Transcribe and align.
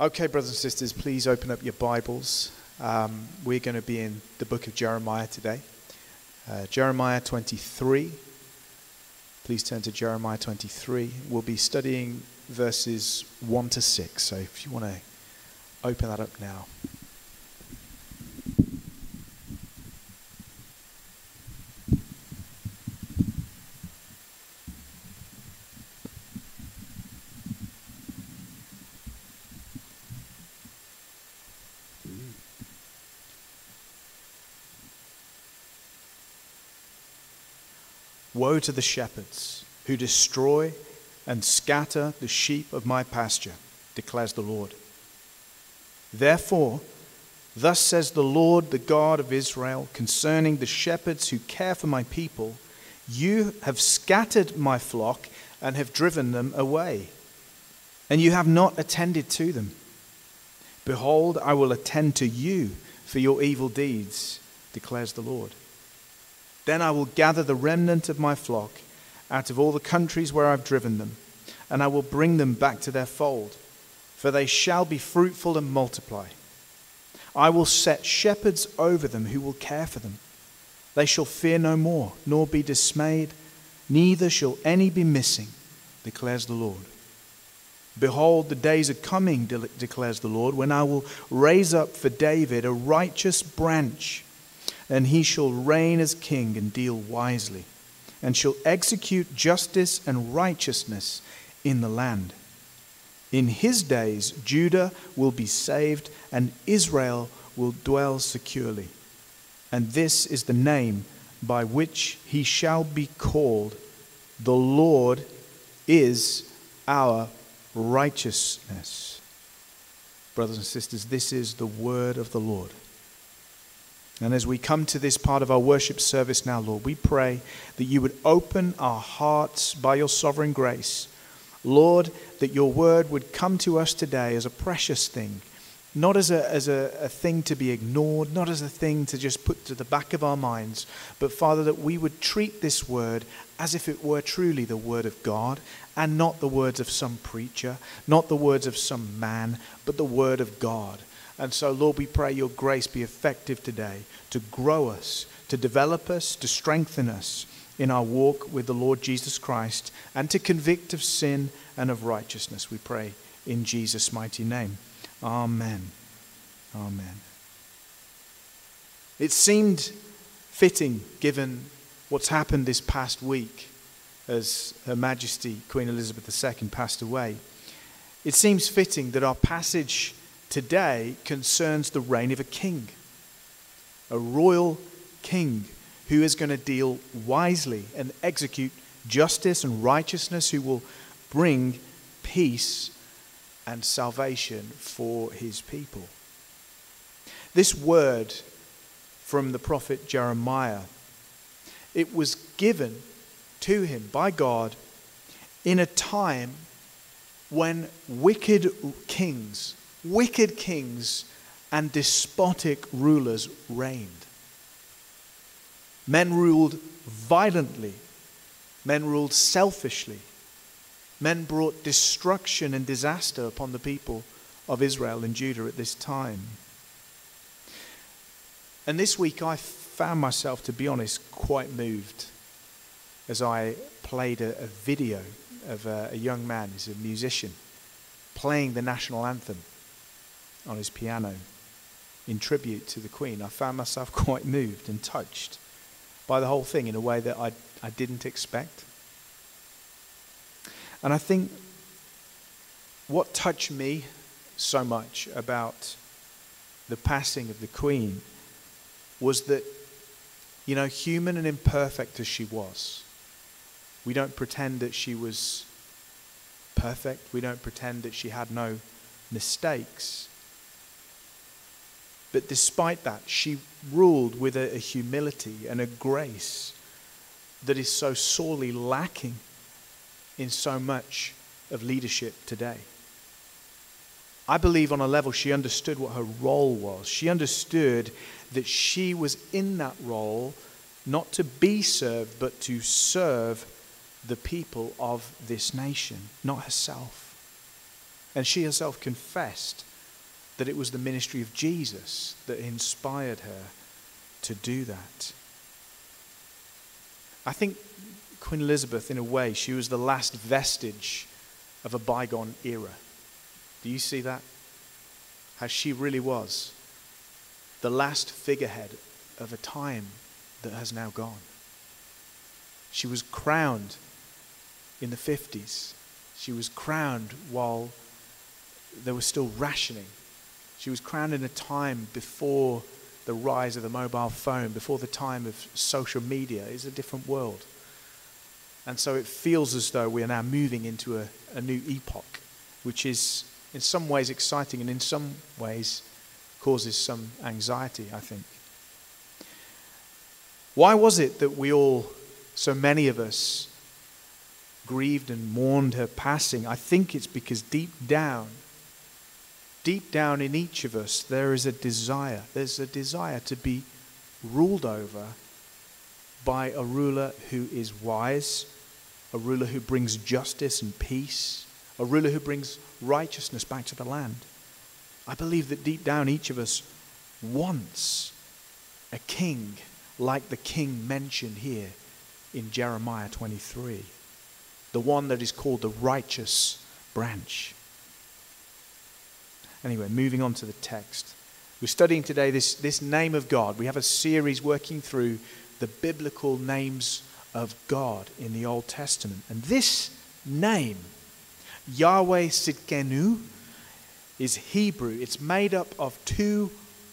Okay, 0.00 0.26
brothers 0.26 0.50
and 0.50 0.56
sisters, 0.56 0.92
please 0.92 1.28
open 1.28 1.52
up 1.52 1.62
your 1.62 1.72
Bibles. 1.74 2.50
Um, 2.80 3.28
we're 3.44 3.60
going 3.60 3.76
to 3.76 3.80
be 3.80 4.00
in 4.00 4.22
the 4.38 4.44
book 4.44 4.66
of 4.66 4.74
Jeremiah 4.74 5.28
today. 5.28 5.60
Uh, 6.50 6.66
Jeremiah 6.66 7.20
23. 7.20 8.10
Please 9.44 9.62
turn 9.62 9.82
to 9.82 9.92
Jeremiah 9.92 10.36
23. 10.36 11.12
We'll 11.30 11.42
be 11.42 11.54
studying 11.54 12.22
verses 12.48 13.24
1 13.46 13.68
to 13.68 13.80
6. 13.80 14.20
So 14.20 14.34
if 14.34 14.66
you 14.66 14.72
want 14.72 14.86
to 14.86 14.96
open 15.84 16.08
that 16.08 16.18
up 16.18 16.40
now. 16.40 16.66
Woe 38.54 38.60
to 38.60 38.70
the 38.70 38.82
shepherds 38.82 39.64
who 39.86 39.96
destroy 39.96 40.74
and 41.26 41.44
scatter 41.44 42.14
the 42.20 42.28
sheep 42.28 42.72
of 42.72 42.86
my 42.86 43.02
pasture, 43.02 43.54
declares 43.96 44.34
the 44.34 44.42
Lord. 44.42 44.74
Therefore, 46.12 46.80
thus 47.56 47.80
says 47.80 48.12
the 48.12 48.22
Lord, 48.22 48.70
the 48.70 48.78
God 48.78 49.18
of 49.18 49.32
Israel, 49.32 49.88
concerning 49.92 50.58
the 50.58 50.66
shepherds 50.66 51.30
who 51.30 51.40
care 51.40 51.74
for 51.74 51.88
my 51.88 52.04
people 52.04 52.56
You 53.08 53.54
have 53.64 53.80
scattered 53.80 54.56
my 54.56 54.78
flock 54.78 55.28
and 55.60 55.76
have 55.76 55.92
driven 55.92 56.30
them 56.30 56.54
away, 56.56 57.08
and 58.08 58.20
you 58.20 58.30
have 58.30 58.46
not 58.46 58.78
attended 58.78 59.30
to 59.30 59.52
them. 59.52 59.72
Behold, 60.84 61.38
I 61.38 61.54
will 61.54 61.72
attend 61.72 62.14
to 62.16 62.28
you 62.28 62.70
for 63.04 63.18
your 63.18 63.42
evil 63.42 63.68
deeds, 63.68 64.38
declares 64.72 65.14
the 65.14 65.22
Lord. 65.22 65.50
Then 66.64 66.80
I 66.80 66.90
will 66.90 67.06
gather 67.06 67.42
the 67.42 67.54
remnant 67.54 68.08
of 68.08 68.18
my 68.18 68.34
flock 68.34 68.72
out 69.30 69.50
of 69.50 69.58
all 69.58 69.72
the 69.72 69.80
countries 69.80 70.32
where 70.32 70.46
I've 70.46 70.64
driven 70.64 70.98
them, 70.98 71.16
and 71.68 71.82
I 71.82 71.86
will 71.86 72.02
bring 72.02 72.36
them 72.36 72.54
back 72.54 72.80
to 72.82 72.90
their 72.90 73.06
fold, 73.06 73.56
for 74.16 74.30
they 74.30 74.46
shall 74.46 74.84
be 74.84 74.98
fruitful 74.98 75.58
and 75.58 75.70
multiply. 75.70 76.28
I 77.36 77.50
will 77.50 77.66
set 77.66 78.06
shepherds 78.06 78.68
over 78.78 79.08
them 79.08 79.26
who 79.26 79.40
will 79.40 79.54
care 79.54 79.86
for 79.86 79.98
them. 79.98 80.18
They 80.94 81.06
shall 81.06 81.24
fear 81.24 81.58
no 81.58 81.76
more, 81.76 82.12
nor 82.24 82.46
be 82.46 82.62
dismayed, 82.62 83.30
neither 83.88 84.30
shall 84.30 84.56
any 84.64 84.88
be 84.88 85.04
missing, 85.04 85.48
declares 86.04 86.46
the 86.46 86.52
Lord. 86.54 86.84
Behold, 87.98 88.48
the 88.48 88.54
days 88.54 88.90
are 88.90 88.94
coming, 88.94 89.46
declares 89.46 90.20
the 90.20 90.28
Lord, 90.28 90.54
when 90.54 90.72
I 90.72 90.82
will 90.82 91.04
raise 91.30 91.74
up 91.74 91.90
for 91.90 92.08
David 92.08 92.64
a 92.64 92.72
righteous 92.72 93.42
branch 93.42 94.24
and 94.88 95.08
he 95.08 95.22
shall 95.22 95.50
reign 95.50 96.00
as 96.00 96.14
king 96.14 96.56
and 96.56 96.72
deal 96.72 96.96
wisely, 96.96 97.64
and 98.22 98.36
shall 98.36 98.54
execute 98.64 99.34
justice 99.34 100.06
and 100.06 100.34
righteousness 100.34 101.22
in 101.62 101.80
the 101.80 101.88
land. 101.88 102.32
In 103.32 103.48
his 103.48 103.82
days, 103.82 104.30
Judah 104.44 104.92
will 105.16 105.32
be 105.32 105.46
saved, 105.46 106.10
and 106.30 106.52
Israel 106.66 107.28
will 107.56 107.74
dwell 107.84 108.18
securely. 108.18 108.88
And 109.72 109.90
this 109.90 110.26
is 110.26 110.44
the 110.44 110.52
name 110.52 111.04
by 111.42 111.64
which 111.64 112.18
he 112.26 112.44
shall 112.44 112.84
be 112.84 113.08
called 113.18 113.76
The 114.38 114.54
Lord 114.54 115.24
is 115.88 116.50
our 116.86 117.28
righteousness. 117.74 119.20
Brothers 120.34 120.56
and 120.56 120.66
sisters, 120.66 121.06
this 121.06 121.32
is 121.32 121.54
the 121.54 121.66
word 121.66 122.16
of 122.16 122.30
the 122.32 122.40
Lord. 122.40 122.70
And 124.20 124.32
as 124.32 124.46
we 124.46 124.58
come 124.58 124.86
to 124.86 124.98
this 124.98 125.16
part 125.16 125.42
of 125.42 125.50
our 125.50 125.58
worship 125.58 126.00
service 126.00 126.46
now, 126.46 126.60
Lord, 126.60 126.84
we 126.84 126.94
pray 126.94 127.40
that 127.76 127.84
you 127.84 128.00
would 128.00 128.16
open 128.24 128.74
our 128.78 129.00
hearts 129.00 129.74
by 129.74 129.96
your 129.96 130.08
sovereign 130.08 130.52
grace. 130.52 131.08
Lord, 131.64 132.10
that 132.38 132.52
your 132.52 132.70
word 132.70 133.10
would 133.10 133.32
come 133.32 133.58
to 133.58 133.78
us 133.78 133.92
today 133.92 134.36
as 134.36 134.46
a 134.46 134.50
precious 134.50 135.08
thing, 135.08 135.40
not 135.94 136.16
as, 136.16 136.30
a, 136.30 136.48
as 136.48 136.68
a, 136.68 136.92
a 137.00 137.08
thing 137.08 137.42
to 137.44 137.56
be 137.56 137.70
ignored, 137.70 138.32
not 138.32 138.48
as 138.48 138.62
a 138.62 138.68
thing 138.68 139.06
to 139.06 139.18
just 139.18 139.44
put 139.44 139.64
to 139.64 139.74
the 139.74 139.84
back 139.84 140.12
of 140.12 140.22
our 140.22 140.36
minds, 140.36 140.86
but 141.18 141.32
Father, 141.32 141.64
that 141.64 141.78
we 141.78 141.98
would 141.98 142.20
treat 142.20 142.60
this 142.60 142.88
word 142.88 143.24
as 143.58 143.74
if 143.74 143.88
it 143.88 144.04
were 144.04 144.20
truly 144.20 144.64
the 144.64 144.76
word 144.76 145.06
of 145.06 145.20
God 145.22 145.58
and 145.96 146.18
not 146.18 146.40
the 146.40 146.48
words 146.48 146.80
of 146.80 146.90
some 146.90 147.18
preacher, 147.22 147.78
not 148.06 148.28
the 148.28 148.36
words 148.36 148.66
of 148.66 148.76
some 148.76 149.18
man, 149.18 149.58
but 149.86 149.96
the 149.96 150.04
word 150.04 150.40
of 150.40 150.58
God. 150.58 151.00
And 151.38 151.52
so, 151.52 151.72
Lord, 151.72 151.98
we 151.98 152.06
pray 152.06 152.32
your 152.32 152.48
grace 152.48 152.86
be 152.86 153.02
effective 153.02 153.62
today 153.62 154.02
to 154.30 154.38
grow 154.38 154.88
us, 154.88 155.26
to 155.48 155.56
develop 155.56 156.08
us, 156.10 156.36
to 156.36 156.48
strengthen 156.48 157.08
us 157.08 157.46
in 157.78 157.90
our 157.90 158.04
walk 158.04 158.52
with 158.52 158.66
the 158.66 158.74
Lord 158.74 159.02
Jesus 159.02 159.36
Christ, 159.38 159.92
and 160.14 160.30
to 160.30 160.38
convict 160.38 160.94
of 160.94 161.02
sin 161.02 161.50
and 161.76 161.90
of 161.90 162.04
righteousness. 162.04 162.70
We 162.70 162.78
pray 162.78 163.14
in 163.46 163.64
Jesus' 163.64 164.12
mighty 164.12 164.44
name. 164.44 164.78
Amen. 165.22 165.90
Amen. 166.76 167.20
It 169.18 169.32
seemed 169.32 169.92
fitting, 170.50 171.00
given 171.18 171.64
what's 172.08 172.28
happened 172.28 172.66
this 172.66 172.80
past 172.80 173.22
week 173.22 173.68
as 174.28 174.74
Her 174.86 174.96
Majesty 174.96 175.62
Queen 175.68 175.88
Elizabeth 175.88 176.44
II 176.44 176.68
passed 176.68 177.02
away. 177.02 177.36
It 178.24 178.34
seems 178.34 178.68
fitting 178.68 179.10
that 179.10 179.24
our 179.24 179.34
passage 179.34 180.14
today 180.54 181.16
concerns 181.24 181.90
the 181.90 182.00
reign 182.00 182.30
of 182.30 182.38
a 182.38 182.44
king, 182.44 182.86
a 184.08 184.16
royal 184.16 184.78
king 185.20 185.64
who 186.08 186.22
is 186.22 186.36
going 186.36 186.48
to 186.48 186.56
deal 186.56 187.00
wisely 187.26 187.86
and 187.96 188.12
execute 188.22 188.70
justice 189.08 189.64
and 189.64 189.82
righteousness, 189.82 190.50
who 190.50 190.60
will 190.60 190.80
bring 191.28 191.80
peace 192.22 192.96
and 193.66 193.84
salvation 193.84 194.60
for 194.76 195.32
his 195.32 195.60
people. 195.62 196.02
This 197.54 197.74
word 197.74 198.32
from 199.24 199.50
the 199.50 199.58
prophet 199.58 200.06
Jeremiah, 200.06 200.82
it 201.94 202.14
was 202.14 202.36
given 202.56 203.02
to 203.58 203.82
him 203.82 204.08
by 204.12 204.30
God 204.30 204.76
in 205.64 205.80
a 205.80 205.86
time 205.86 206.52
when 207.50 207.88
wicked 208.08 208.70
kings 209.08 209.74
wicked 210.04 210.56
kings 210.56 211.24
and 211.72 211.90
despotic 211.90 212.84
rulers 212.92 213.48
reigned. 213.68 214.08
Men 216.06 216.34
ruled 216.34 216.74
violently, 217.04 217.94
men 218.84 219.06
ruled 219.06 219.32
selfishly, 219.32 220.20
men 221.20 221.44
brought 221.44 221.82
destruction 221.82 222.74
and 222.74 222.84
disaster 222.84 223.44
upon 223.46 223.72
the 223.72 223.78
people 223.78 224.22
of 224.68 224.82
Israel 224.82 225.24
and 225.24 225.34
Judah 225.34 225.66
at 225.66 225.76
this 225.76 225.94
time. 225.94 226.40
And 228.86 229.00
this 229.00 229.18
week 229.18 229.42
I 229.42 229.56
found 229.56 230.20
myself, 230.20 230.62
to 230.64 230.72
be 230.72 230.86
honest, 230.86 231.30
quite 231.30 231.72
moved 231.72 232.26
as 233.28 233.40
I 233.40 233.74
played 234.02 234.42
a, 234.42 234.50
a 234.62 234.66
video 234.66 235.22
of 235.66 235.86
a, 235.86 236.10
a 236.12 236.16
young 236.16 236.46
man, 236.46 236.70
he's 236.72 236.88
a 236.88 236.94
musician, 236.96 237.54
playing 238.34 238.74
the 238.74 238.82
national 238.82 239.24
anthem 239.24 239.56
on 240.66 240.76
his 240.76 240.90
piano 240.90 241.34
in 242.26 242.38
tribute 242.38 242.86
to 242.88 243.00
the 243.00 243.08
Queen, 243.08 243.42
I 243.42 243.48
found 243.48 243.76
myself 243.76 244.12
quite 244.26 244.44
moved 244.44 244.88
and 244.88 245.02
touched 245.02 245.58
by 246.26 246.40
the 246.40 246.46
whole 246.46 246.64
thing 246.64 246.86
in 246.86 246.94
a 246.94 247.00
way 247.00 247.20
that 247.20 247.38
I, 247.38 247.52
I 247.82 247.90
didn't 247.90 248.24
expect. 248.24 248.84
And 251.02 251.12
I 251.12 251.18
think 251.18 251.50
what 253.08 253.34
touched 253.34 253.70
me 253.70 254.04
so 254.56 254.84
much 254.84 255.28
about 255.34 255.96
the 256.88 256.96
passing 256.96 257.50
of 257.50 257.60
the 257.60 257.66
Queen 257.66 258.22
was 259.20 259.42
that, 259.42 259.64
you 260.64 260.74
know, 260.74 260.86
human 260.86 261.36
and 261.36 261.46
imperfect 261.46 262.18
as 262.20 262.26
she 262.26 262.44
was, 262.46 263.02
we 264.04 264.14
don't 264.14 264.34
pretend 264.34 264.80
that 264.80 264.94
she 264.94 265.14
was 265.14 265.64
perfect, 266.74 267.32
we 267.32 267.40
don't 267.40 267.62
pretend 267.62 268.02
that 268.02 268.14
she 268.14 268.30
had 268.30 268.50
no 268.50 268.78
mistakes. 269.30 270.28
But 272.34 272.48
despite 272.48 273.04
that, 273.04 273.22
she 273.26 273.58
ruled 273.92 274.40
with 274.40 274.56
a, 274.56 274.74
a 274.74 274.78
humility 274.78 275.68
and 275.68 275.80
a 275.80 275.86
grace 275.86 276.72
that 277.64 277.78
is 277.78 277.88
so 277.88 278.12
sorely 278.12 278.72
lacking 278.72 279.36
in 280.36 280.50
so 280.50 280.80
much 280.80 281.32
of 281.70 281.84
leadership 281.84 282.34
today. 282.44 282.78
I 284.48 284.58
believe 284.58 284.92
on 284.92 285.00
a 285.00 285.06
level 285.06 285.30
she 285.30 285.52
understood 285.52 286.00
what 286.00 286.14
her 286.14 286.24
role 286.24 286.74
was. 286.74 287.06
She 287.06 287.28
understood 287.28 288.10
that 288.52 288.66
she 288.66 289.14
was 289.14 289.36
in 289.52 289.78
that 289.78 289.94
role 290.02 290.54
not 291.06 291.30
to 291.34 291.44
be 291.44 291.82
served, 291.82 292.40
but 292.40 292.60
to 292.62 292.80
serve 292.80 293.64
the 294.26 294.34
people 294.34 294.92
of 294.98 295.32
this 295.46 295.72
nation, 295.72 296.30
not 296.42 296.64
herself. 296.64 297.32
And 298.34 298.44
she 298.44 298.64
herself 298.64 298.98
confessed 298.98 299.84
that 300.56 300.68
it 300.68 300.76
was 300.76 300.90
the 300.90 300.98
ministry 300.98 301.42
of 301.42 301.52
Jesus 301.52 302.36
that 302.46 302.58
inspired 302.58 303.40
her 303.40 303.62
to 304.42 304.54
do 304.54 304.84
that. 304.84 305.32
I 307.46 307.52
think 307.52 307.76
Queen 308.40 308.60
Elizabeth, 308.60 309.10
in 309.10 309.18
a 309.18 309.22
way, 309.22 309.52
she 309.52 309.72
was 309.72 309.88
the 309.88 309.98
last 309.98 310.34
vestige 310.34 311.26
of 311.84 311.94
a 311.94 311.98
bygone 311.98 312.54
era. 312.62 312.90
Do 313.82 313.90
you 313.90 313.98
see 313.98 314.20
that? 314.22 314.42
How 315.58 315.66
she 315.66 315.92
really 315.92 316.20
was 316.20 316.72
the 317.80 317.90
last 317.90 318.30
figurehead 318.30 318.96
of 319.38 319.52
a 319.52 319.58
time 319.58 320.06
that 320.62 320.72
has 320.72 320.90
now 320.90 321.10
gone. 321.10 321.42
She 322.90 323.06
was 323.06 323.20
crowned 323.20 323.96
in 325.02 325.10
the 325.10 325.16
50s. 325.16 325.92
She 326.34 326.50
was 326.50 326.70
crowned 326.70 327.34
while 327.50 327.90
there 329.04 329.14
was 329.14 329.26
still 329.26 329.50
rationing. 329.58 330.06
She 330.84 330.90
was 330.90 331.00
crowned 331.00 331.32
in 331.32 331.42
a 331.42 331.48
time 331.48 332.08
before 332.12 332.82
the 333.24 333.32
rise 333.32 333.74
of 333.74 333.82
the 333.82 333.88
mobile 333.88 334.28
phone, 334.28 334.68
before 334.72 334.98
the 334.98 335.06
time 335.06 335.46
of 335.46 335.54
social 335.72 336.22
media. 336.22 336.62
It's 336.66 336.84
a 336.84 336.90
different 336.90 337.26
world. 337.26 337.64
And 338.86 339.00
so 339.00 339.14
it 339.14 339.26
feels 339.26 339.74
as 339.74 339.92
though 339.92 340.10
we 340.10 340.22
are 340.22 340.26
now 340.26 340.42
moving 340.42 340.84
into 340.84 341.16
a, 341.16 341.28
a 341.54 341.62
new 341.62 341.80
epoch, 341.88 342.40
which 342.82 343.06
is 343.06 343.44
in 343.72 343.80
some 343.80 344.10
ways 344.10 344.28
exciting 344.28 344.82
and 344.82 344.90
in 344.90 345.00
some 345.00 345.36
ways 345.58 346.02
causes 346.60 346.98
some 346.98 347.30
anxiety, 347.42 348.08
I 348.12 348.20
think. 348.20 348.44
Why 350.74 350.92
was 350.92 351.18
it 351.18 351.38
that 351.38 351.56
we 351.56 351.72
all, 351.72 352.12
so 352.54 352.74
many 352.74 353.08
of 353.08 353.18
us, 353.18 353.68
grieved 354.86 355.30
and 355.30 355.50
mourned 355.50 355.94
her 355.94 356.06
passing? 356.06 356.66
I 356.66 356.74
think 356.74 357.14
it's 357.14 357.26
because 357.26 357.62
deep 357.62 358.06
down, 358.06 358.48
deep 359.84 360.10
down 360.10 360.40
in 360.40 360.54
each 360.54 360.84
of 360.84 360.96
us, 360.96 361.22
there 361.22 361.52
is 361.52 361.66
a 361.66 361.72
desire. 361.72 362.42
There's 362.54 362.80
a 362.80 362.86
desire 362.86 363.40
to 363.40 363.54
be 363.54 363.82
ruled 364.42 364.84
over 364.84 365.28
by 366.44 366.70
a 366.70 366.82
ruler 366.82 367.32
who 367.50 367.68
is 367.72 368.02
wise, 368.02 368.66
a 369.32 369.38
ruler 369.38 369.66
who 369.66 369.80
brings 369.80 370.16
justice 370.16 370.82
and 370.82 370.98
peace, 370.98 371.66
a 371.98 372.04
ruler 372.04 372.30
who 372.30 372.40
brings 372.40 372.78
righteousness 373.00 373.64
back 373.64 373.84
to 373.86 373.94
the 373.94 374.04
land. 374.04 374.36
I 375.28 375.34
believe 375.34 375.68
that 375.68 375.84
deep 375.84 376.02
down 376.02 376.28
each 376.28 376.50
of 376.50 376.58
us 376.58 376.82
wants 377.42 378.32
a 379.12 379.18
king 379.20 379.76
like 380.18 380.48
the 380.48 380.56
king 380.56 381.06
mentioned 381.06 381.58
here 381.58 381.90
in 382.52 382.70
Jeremiah 382.70 383.28
23, 383.28 384.04
the 384.92 385.00
one 385.00 385.28
that 385.28 385.42
is 385.42 385.52
called 385.52 385.80
the 385.82 385.88
righteous 385.88 386.84
branch. 387.12 387.74
Anyway, 389.84 390.08
moving 390.08 390.40
on 390.40 390.54
to 390.54 390.64
the 390.64 390.72
text. 390.74 391.34
We're 391.82 391.88
studying 391.88 392.22
today 392.22 392.50
this, 392.50 392.74
this 392.74 393.02
name 393.02 393.34
of 393.34 393.50
God. 393.50 393.78
We 393.78 393.84
have 393.86 393.98
a 393.98 394.02
series 394.02 394.62
working 394.62 395.02
through 395.02 395.38
the 395.78 395.86
biblical 395.86 396.56
names 396.56 397.22
of 397.52 397.74
God 397.86 398.30
in 398.38 398.54
the 398.54 398.64
Old 398.64 398.88
Testament. 398.88 399.42
And 399.50 399.62
this 399.64 400.10
name, 400.46 400.96
Yahweh 401.86 402.46
Sidkenu, 402.46 403.40
is 404.38 404.56
Hebrew. 404.56 405.18
It's 405.20 405.40
made 405.40 405.74
up 405.74 405.88
of 405.98 406.18
two 406.24 406.70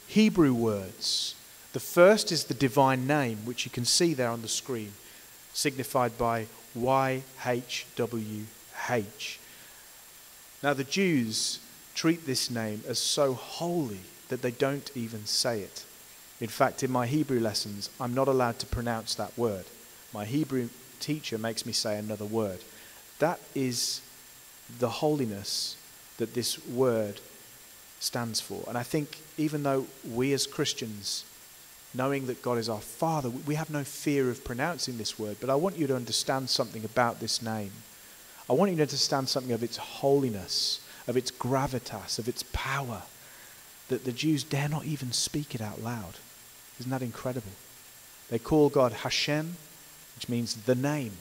Hebrew 0.08 0.54
words. 0.54 1.36
The 1.74 1.82
first 1.82 2.32
is 2.32 2.46
the 2.46 2.54
divine 2.54 3.06
name, 3.06 3.40
which 3.46 3.66
you 3.66 3.72
can 3.72 3.84
see 3.86 4.14
there 4.14 4.30
on 4.30 4.42
the 4.42 4.48
screen, 4.48 4.94
signified 5.54 6.18
by 6.18 6.48
YHWH. 6.78 7.26
Now, 10.64 10.74
the 10.74 10.84
Jews 10.84 11.60
treat 12.02 12.26
this 12.26 12.50
name 12.50 12.82
as 12.88 12.98
so 12.98 13.32
holy 13.32 14.00
that 14.30 14.42
they 14.42 14.50
don't 14.50 14.90
even 14.96 15.24
say 15.24 15.60
it. 15.60 15.86
In 16.40 16.48
fact, 16.48 16.82
in 16.82 16.90
my 16.90 17.06
Hebrew 17.06 17.40
lessons, 17.40 17.92
I'm 18.00 18.16
not 18.16 18.28
allowed 18.28 18.58
to 18.58 18.66
pronounce 18.66 19.14
that 19.14 19.38
word. 19.38 19.66
My 20.12 20.26
Hebrew 20.26 20.70
teacher 21.00 21.38
makes 21.38 21.64
me 21.64 21.72
say 21.72 22.00
another 22.00 22.26
word. 22.26 22.62
That 23.20 23.40
is 23.54 24.02
the 24.80 24.90
holiness 24.90 25.78
that 26.18 26.34
this 26.34 26.66
word 26.66 27.20
stands 28.00 28.42
for. 28.42 28.64
And 28.68 28.80
I 28.80 28.84
think 28.84 29.20
even 29.38 29.62
though 29.62 29.86
we 30.12 30.34
as 30.34 30.48
Christians, 30.48 31.24
knowing 31.94 32.26
that 32.26 32.42
God 32.42 32.58
is 32.58 32.68
our 32.68 32.82
Father, 32.82 33.30
we 33.30 33.54
have 33.54 33.70
no 33.70 33.84
fear 33.84 34.32
of 34.32 34.44
pronouncing 34.44 34.98
this 34.98 35.20
word, 35.20 35.38
but 35.40 35.52
I 35.52 35.56
want 35.56 35.78
you 35.78 35.86
to 35.86 35.96
understand 35.96 36.50
something 36.50 36.84
about 36.84 37.20
this 37.20 37.44
name. 37.44 37.74
I 38.50 38.54
want 38.54 38.72
you 38.72 38.78
to 38.78 38.84
understand 38.84 39.30
something 39.30 39.52
of 39.52 39.62
its 39.62 39.78
holiness, 39.78 40.81
of 41.08 41.18
its 41.18 41.32
gravitas, 41.32 42.20
of 42.20 42.28
its 42.28 42.44
power, 42.54 43.04
that 43.88 44.06
the 44.06 44.12
Jews 44.12 44.44
dare 44.44 44.70
not 44.70 44.86
even 44.86 45.12
speak 45.12 45.54
it 45.56 45.62
out 45.62 45.82
loud. 45.82 46.16
Isn't 46.80 46.92
that 46.92 47.02
incredible? 47.02 47.52
They 48.30 48.40
call 48.40 48.70
God 48.70 48.94
Hashem, 48.94 49.58
which 50.16 50.30
means 50.30 50.56
the 50.56 50.76
name, 50.76 51.14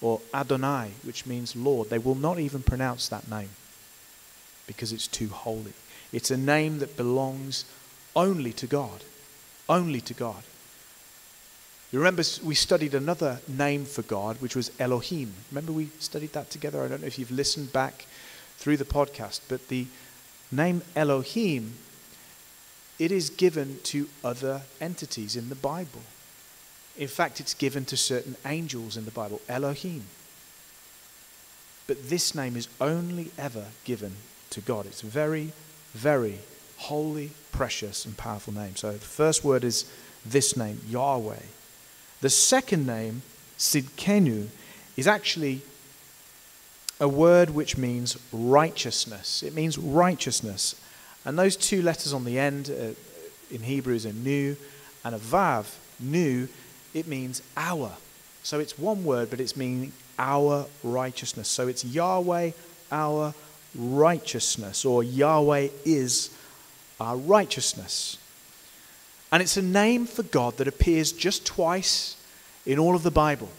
or 0.00 0.20
Adonai, 0.32 0.92
which 1.02 1.26
means 1.26 1.54
Lord. 1.54 1.90
They 1.90 1.98
will 1.98 2.14
not 2.14 2.38
even 2.38 2.62
pronounce 2.62 3.08
that 3.08 3.28
name 3.28 3.50
because 4.66 4.92
it's 4.92 5.06
too 5.06 5.28
holy. 5.28 5.74
It's 6.12 6.30
a 6.30 6.36
name 6.36 6.78
that 6.78 6.96
belongs 6.96 7.64
only 8.14 8.52
to 8.54 8.66
God. 8.66 9.04
Only 9.68 10.00
to 10.02 10.14
God. 10.14 10.42
You 11.92 11.98
remember 11.98 12.22
we 12.42 12.54
studied 12.54 12.94
another 12.94 13.40
name 13.46 13.84
for 13.84 14.02
God, 14.02 14.40
which 14.40 14.56
was 14.56 14.70
Elohim. 14.78 15.34
Remember 15.50 15.72
we 15.72 15.90
studied 15.98 16.32
that 16.32 16.50
together? 16.50 16.82
I 16.82 16.88
don't 16.88 17.00
know 17.00 17.06
if 17.06 17.18
you've 17.18 17.30
listened 17.30 17.72
back 17.72 18.06
through 18.56 18.76
the 18.76 18.84
podcast, 18.84 19.40
but 19.48 19.68
the 19.68 19.86
name 20.50 20.82
Elohim, 20.94 21.74
it 22.98 23.12
is 23.12 23.30
given 23.30 23.78
to 23.84 24.08
other 24.24 24.62
entities 24.80 25.36
in 25.36 25.48
the 25.48 25.54
Bible. 25.54 26.02
In 26.96 27.08
fact, 27.08 27.40
it's 27.40 27.54
given 27.54 27.84
to 27.86 27.96
certain 27.96 28.36
angels 28.46 28.96
in 28.96 29.04
the 29.04 29.10
Bible, 29.10 29.40
Elohim. 29.48 30.04
But 31.86 32.08
this 32.08 32.34
name 32.34 32.56
is 32.56 32.68
only 32.80 33.30
ever 33.38 33.66
given 33.84 34.16
to 34.50 34.60
God. 34.60 34.86
It's 34.86 35.02
a 35.02 35.06
very, 35.06 35.52
very 35.92 36.38
holy, 36.78 37.30
precious, 37.52 38.04
and 38.04 38.16
powerful 38.16 38.54
name. 38.54 38.76
So 38.76 38.92
the 38.92 38.98
first 38.98 39.44
word 39.44 39.62
is 39.62 39.84
this 40.24 40.56
name, 40.56 40.80
Yahweh. 40.88 41.42
The 42.22 42.30
second 42.30 42.86
name, 42.86 43.22
Sidkenu, 43.58 44.48
is 44.96 45.06
actually 45.06 45.62
a 46.98 47.08
word 47.08 47.50
which 47.50 47.76
means 47.76 48.16
righteousness. 48.32 49.42
It 49.42 49.54
means 49.54 49.78
righteousness. 49.78 50.74
And 51.24 51.38
those 51.38 51.56
two 51.56 51.82
letters 51.82 52.12
on 52.12 52.24
the 52.24 52.38
end 52.38 52.70
uh, 52.70 53.54
in 53.54 53.62
Hebrew 53.62 53.94
is 53.94 54.04
a 54.04 54.12
nu 54.12 54.56
and 55.04 55.14
a 55.14 55.18
vav. 55.18 55.74
Nu, 56.00 56.48
it 56.94 57.06
means 57.06 57.42
our. 57.56 57.92
So 58.42 58.60
it's 58.60 58.78
one 58.78 59.04
word, 59.04 59.30
but 59.30 59.40
it's 59.40 59.56
meaning 59.56 59.92
our 60.18 60.66
righteousness. 60.82 61.48
So 61.48 61.68
it's 61.68 61.84
Yahweh, 61.84 62.52
our 62.90 63.34
righteousness, 63.74 64.84
or 64.84 65.02
Yahweh 65.02 65.68
is 65.84 66.30
our 66.98 67.16
righteousness. 67.16 68.18
And 69.30 69.42
it's 69.42 69.56
a 69.56 69.62
name 69.62 70.06
for 70.06 70.22
God 70.22 70.56
that 70.56 70.68
appears 70.68 71.12
just 71.12 71.44
twice 71.44 72.16
in 72.64 72.78
all 72.78 72.94
of 72.94 73.02
the 73.02 73.10
Bible. 73.10 73.50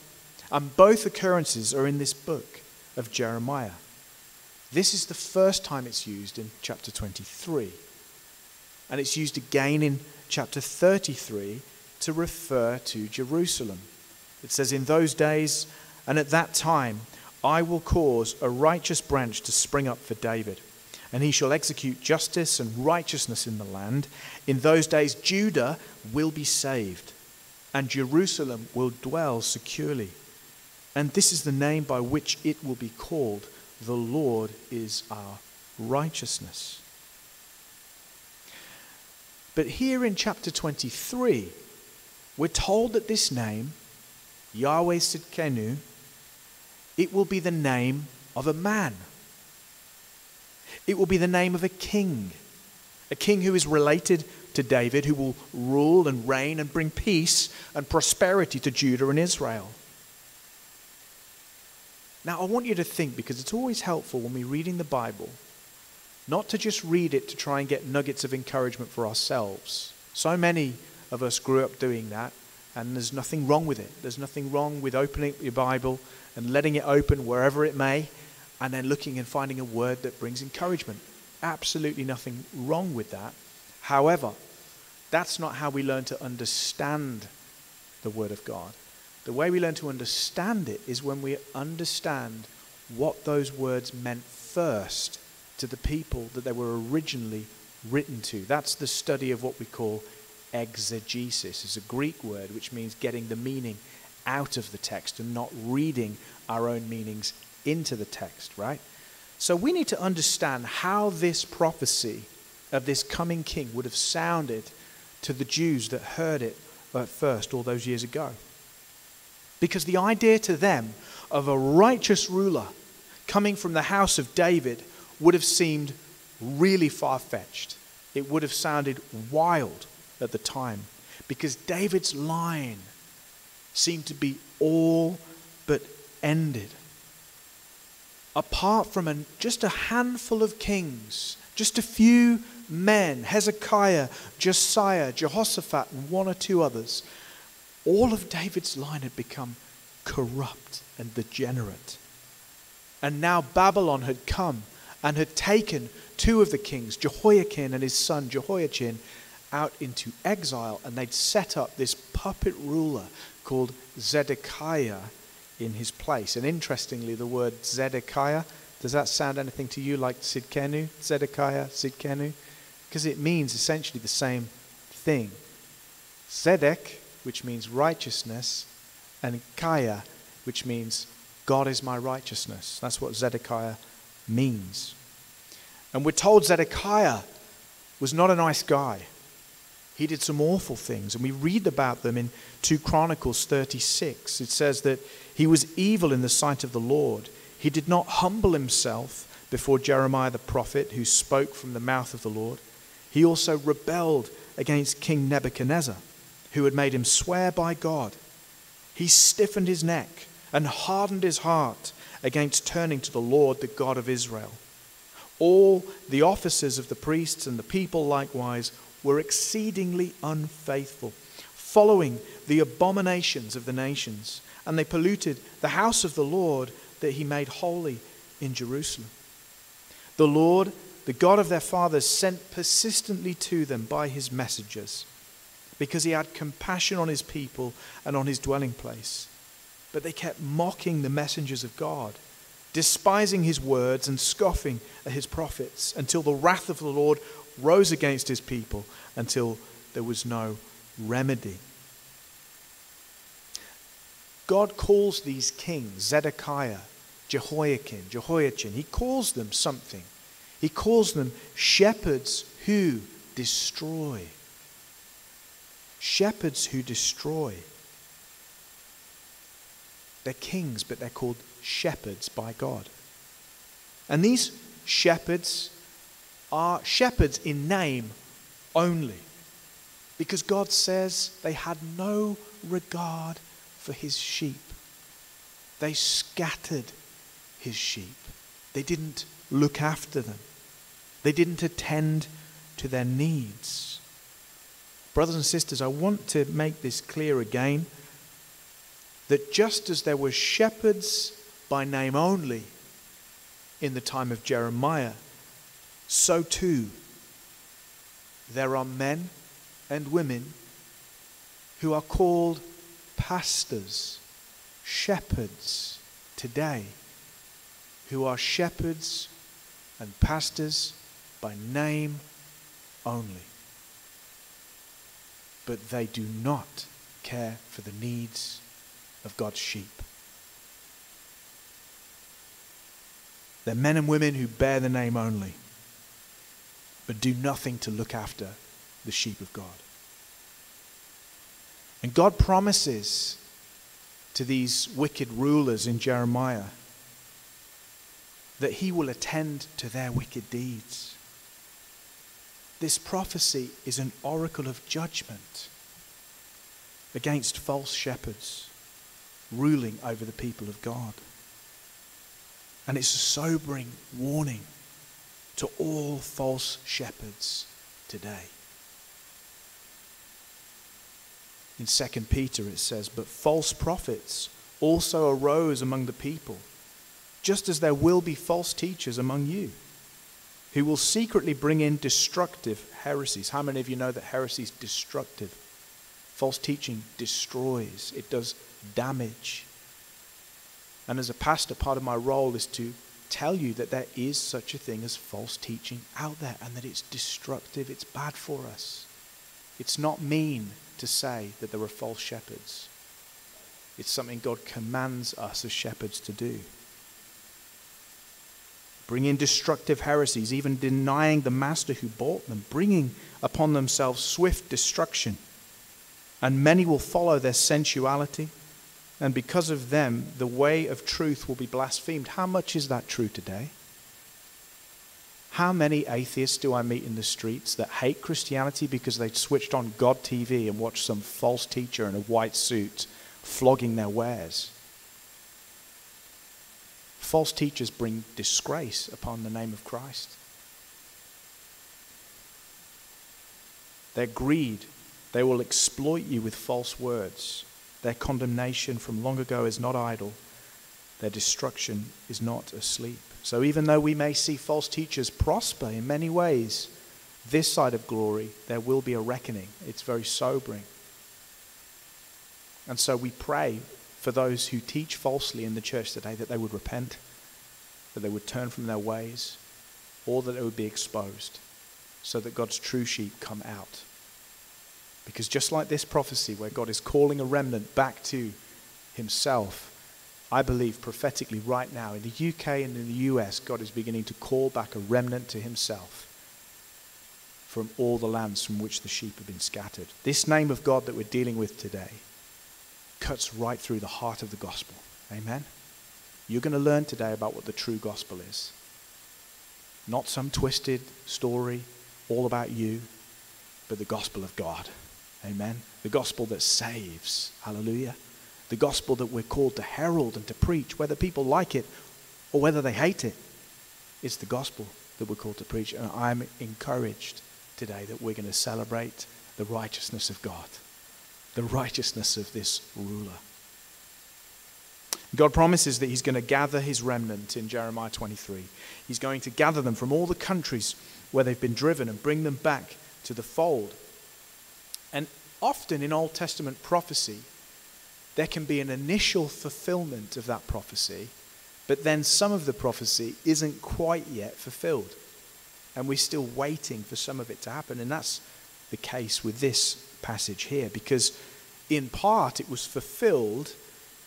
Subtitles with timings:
[0.52, 2.57] And both occurrences are in this book
[2.98, 3.72] of Jeremiah.
[4.72, 7.72] This is the first time it's used in chapter 23.
[8.90, 11.62] And it's used again in chapter 33
[12.02, 13.80] to refer to Jerusalem.
[14.44, 15.68] It says, In those days
[16.06, 17.02] and at that time,
[17.44, 20.60] I will cause a righteous branch to spring up for David,
[21.14, 24.08] and he shall execute justice and righteousness in the land.
[24.48, 25.78] In those days, Judah
[26.12, 27.14] will be saved,
[27.74, 30.10] and Jerusalem will dwell securely.
[30.98, 33.46] And this is the name by which it will be called
[33.86, 35.38] The Lord is our
[35.78, 36.82] righteousness.
[39.54, 41.50] But here in chapter 23,
[42.36, 43.74] we're told that this name,
[44.56, 45.76] Yahweh Sidkenu,
[46.98, 48.96] it will be the name of a man.
[50.88, 52.32] It will be the name of a king,
[53.12, 54.24] a king who is related
[54.56, 59.20] to David, who will rule and reign and bring peace and prosperity to Judah and
[59.20, 59.70] Israel.
[62.28, 65.30] Now, I want you to think, because it's always helpful when we're reading the Bible,
[66.28, 69.94] not to just read it to try and get nuggets of encouragement for ourselves.
[70.14, 70.74] So many
[71.10, 72.34] of us grew up doing that,
[72.76, 73.90] and there's nothing wrong with it.
[74.02, 76.02] There's nothing wrong with opening your Bible
[76.36, 78.10] and letting it open wherever it may,
[78.60, 81.00] and then looking and finding a word that brings encouragement.
[81.42, 83.34] Absolutely nothing wrong with that.
[83.84, 84.34] However,
[85.12, 87.30] that's not how we learn to understand
[88.04, 88.74] the Word of God.
[89.28, 92.48] The way we learn to understand it is when we understand
[92.96, 95.20] what those words meant first
[95.58, 97.46] to the people that they were originally
[97.90, 98.46] written to.
[98.46, 100.02] That's the study of what we call
[100.54, 101.66] exegesis.
[101.66, 103.76] It's a Greek word which means getting the meaning
[104.26, 106.16] out of the text and not reading
[106.48, 107.34] our own meanings
[107.66, 108.80] into the text, right?
[109.40, 112.24] So we need to understand how this prophecy
[112.72, 114.72] of this coming king would have sounded
[115.24, 116.56] to the Jews that heard it
[116.96, 118.32] at first all those years ago.
[119.60, 120.94] Because the idea to them
[121.32, 122.68] of a righteous ruler
[123.28, 124.84] coming from the house of David
[125.20, 125.94] would have seemed
[126.40, 127.78] really far fetched.
[128.14, 129.86] It would have sounded wild
[130.22, 130.82] at the time
[131.28, 132.80] because David's line
[133.74, 135.18] seemed to be all
[135.66, 135.82] but
[136.24, 136.70] ended.
[138.36, 145.92] Apart from an, just a handful of kings, just a few men Hezekiah, Josiah, Jehoshaphat,
[145.92, 147.04] and one or two others
[147.88, 149.56] all of David's line had become
[150.04, 151.98] corrupt and degenerate.
[153.02, 154.64] And now Babylon had come
[155.04, 159.00] and had taken two of the kings, Jehoiakim and his son Jehoiachin,
[159.54, 163.06] out into exile, and they'd set up this puppet ruler
[163.46, 165.10] called Zedekiah
[165.60, 166.36] in his place.
[166.36, 168.44] And interestingly, the word Zedekiah,
[168.82, 170.90] does that sound anything to you like Sidkenu?
[171.02, 172.34] Zedekiah, Sidkenu?
[172.90, 174.50] Because it means essentially the same
[174.90, 175.32] thing.
[176.30, 178.66] Zedek, which means righteousness,
[179.22, 180.06] and Kaya,
[180.46, 181.08] which means
[181.46, 182.80] God is my righteousness.
[182.80, 183.76] That's what Zedekiah
[184.30, 184.96] means.
[185.94, 187.24] And we're told Zedekiah
[188.00, 189.08] was not a nice guy.
[189.98, 192.30] He did some awful things, and we read about them in
[192.62, 194.40] 2 Chronicles 36.
[194.40, 195.00] It says that
[195.36, 197.28] he was evil in the sight of the Lord.
[197.60, 202.22] He did not humble himself before Jeremiah the prophet, who spoke from the mouth of
[202.22, 202.60] the Lord.
[203.12, 205.98] He also rebelled against King Nebuchadnezzar,
[206.58, 208.14] who had made him swear by God.
[208.96, 211.92] He stiffened his neck and hardened his heart
[212.24, 214.52] against turning to the Lord, the God of Israel.
[215.38, 218.72] All the officers of the priests and the people likewise
[219.04, 221.14] were exceedingly unfaithful,
[221.54, 226.72] following the abominations of the nations, and they polluted the house of the Lord
[227.02, 228.00] that he made holy
[228.42, 229.10] in Jerusalem.
[230.18, 230.72] The Lord,
[231.06, 235.06] the God of their fathers, sent persistently to them by his messengers,
[235.80, 237.74] because he had compassion on his people
[238.06, 239.28] and on his dwelling place.
[239.94, 242.16] But they kept mocking the messengers of God
[242.78, 247.18] despising his words and scoffing at his prophets, until the wrath of the Lord
[247.60, 249.58] rose against his people, until
[249.94, 250.58] there was no
[251.00, 251.58] remedy.
[254.46, 256.82] God calls these kings, Zedekiah,
[257.28, 260.04] Jehoiakim, Jehoiachin, he calls them something.
[260.62, 263.02] He calls them shepherds who
[263.34, 264.28] destroy.
[266.00, 267.56] Shepherds who destroy.
[270.24, 272.90] They're kings, but they're called shepherds by God.
[274.10, 274.52] And these
[274.86, 275.70] shepherds
[276.52, 278.12] are shepherds in name
[278.76, 279.20] only,
[280.18, 282.38] because God says they had no
[282.68, 283.40] regard
[283.78, 284.62] for his sheep.
[285.80, 286.92] They scattered
[287.60, 288.16] his sheep.
[288.74, 290.40] They didn't look after them.
[291.24, 292.28] They didn't attend
[292.78, 293.97] to their needs.
[295.18, 297.88] Brothers and sisters, I want to make this clear again
[299.30, 301.32] that just as there were shepherds
[301.70, 302.66] by name only
[303.82, 305.14] in the time of Jeremiah,
[306.08, 306.92] so too
[308.54, 309.32] there are men
[309.90, 310.54] and women
[311.82, 312.60] who are called
[313.16, 314.20] pastors,
[314.84, 315.98] shepherds
[316.36, 316.86] today,
[318.12, 319.30] who are shepherds
[320.00, 320.94] and pastors
[321.42, 322.20] by name
[323.04, 323.47] only.
[325.68, 326.88] But they do not
[327.22, 328.62] care for the needs
[329.24, 330.02] of God's sheep.
[333.66, 335.54] They're men and women who bear the name only,
[337.06, 338.52] but do nothing to look after
[339.06, 339.66] the sheep of God.
[342.02, 343.38] And God promises
[344.36, 346.70] to these wicked rulers in Jeremiah
[348.62, 351.17] that he will attend to their wicked deeds.
[352.80, 355.70] This prophecy is an oracle of judgment
[357.16, 358.70] against false shepherds
[359.52, 361.14] ruling over the people of God.
[362.88, 364.62] And it's a sobering warning
[365.56, 367.66] to all false shepherds
[368.08, 368.46] today.
[371.80, 376.58] In 2 Peter it says, But false prophets also arose among the people,
[377.42, 379.72] just as there will be false teachers among you,
[380.74, 383.50] who will secretly bring in destructive heresies.
[383.50, 385.52] How many of you know that heresy is destructive?
[386.36, 388.54] False teaching destroys, it does
[388.94, 389.66] damage.
[391.08, 392.94] And as a pastor, part of my role is to
[393.30, 396.86] tell you that there is such a thing as false teaching out there and that
[396.86, 399.06] it's destructive, it's bad for us.
[399.80, 402.90] It's not mean to say that there are false shepherds.
[403.98, 406.60] It's something God commands us as shepherds to do.
[409.08, 415.38] Bringing destructive heresies, even denying the master who bought them, bringing upon themselves swift destruction.
[416.42, 418.50] And many will follow their sensuality
[419.20, 422.30] and because of them, the way of truth will be blasphemed.
[422.30, 423.70] How much is that true today?
[425.52, 429.74] How many atheists do I meet in the streets that hate Christianity because they switched
[429.74, 433.08] on God TV and watched some false teacher in a white suit
[433.42, 434.70] flogging their wares?
[437.28, 440.30] False teachers bring disgrace upon the name of Christ.
[444.14, 444.86] Their greed,
[445.34, 447.66] they will exploit you with false words.
[448.02, 450.32] Their condemnation from long ago is not idle,
[451.20, 453.20] their destruction is not asleep.
[453.44, 456.88] So, even though we may see false teachers prosper in many ways,
[457.50, 459.68] this side of glory, there will be a reckoning.
[459.86, 460.84] It's very sobering.
[462.88, 463.82] And so we pray
[464.28, 467.16] for those who teach falsely in the church today that they would repent,
[468.14, 469.56] that they would turn from their ways,
[470.26, 471.60] or that it would be exposed
[472.24, 474.02] so that God's true sheep come out.
[475.24, 478.52] Because just like this prophecy, where God is calling a remnant back to
[479.14, 479.96] himself,
[480.52, 484.26] I believe prophetically right now in the UK and in the US, God is beginning
[484.26, 486.28] to call back a remnant to himself
[487.66, 490.08] from all the lands from which the sheep have been scattered.
[490.24, 492.12] This name of God that we're dealing with today
[493.20, 494.96] cuts right through the heart of the gospel.
[495.32, 495.66] Amen?
[496.48, 498.72] You're going to learn today about what the true gospel is.
[500.08, 501.82] Not some twisted story
[502.30, 503.02] all about you,
[503.90, 504.90] but the gospel of God.
[505.46, 505.82] Amen.
[506.04, 507.52] The gospel that saves.
[507.62, 508.16] Hallelujah.
[508.70, 511.86] The gospel that we're called to herald and to preach, whether people like it
[512.52, 513.36] or whether they hate it.
[514.24, 514.88] It's the gospel
[515.20, 515.94] that we're called to preach.
[515.94, 517.42] And I'm encouraged
[517.76, 519.26] today that we're going to celebrate
[519.58, 520.68] the righteousness of God,
[521.58, 523.40] the righteousness of this ruler.
[525.36, 528.66] God promises that He's going to gather His remnant in Jeremiah 23.
[529.08, 530.96] He's going to gather them from all the countries
[531.32, 533.96] where they've been driven and bring them back to the fold.
[535.12, 535.26] And
[535.60, 537.40] often in Old Testament prophecy,
[538.36, 541.30] there can be an initial fulfillment of that prophecy,
[541.88, 545.16] but then some of the prophecy isn't quite yet fulfilled.
[545.96, 548.00] And we're still waiting for some of it to happen.
[548.00, 548.42] And that's
[548.92, 551.38] the case with this passage here, because
[551.90, 553.74] in part it was fulfilled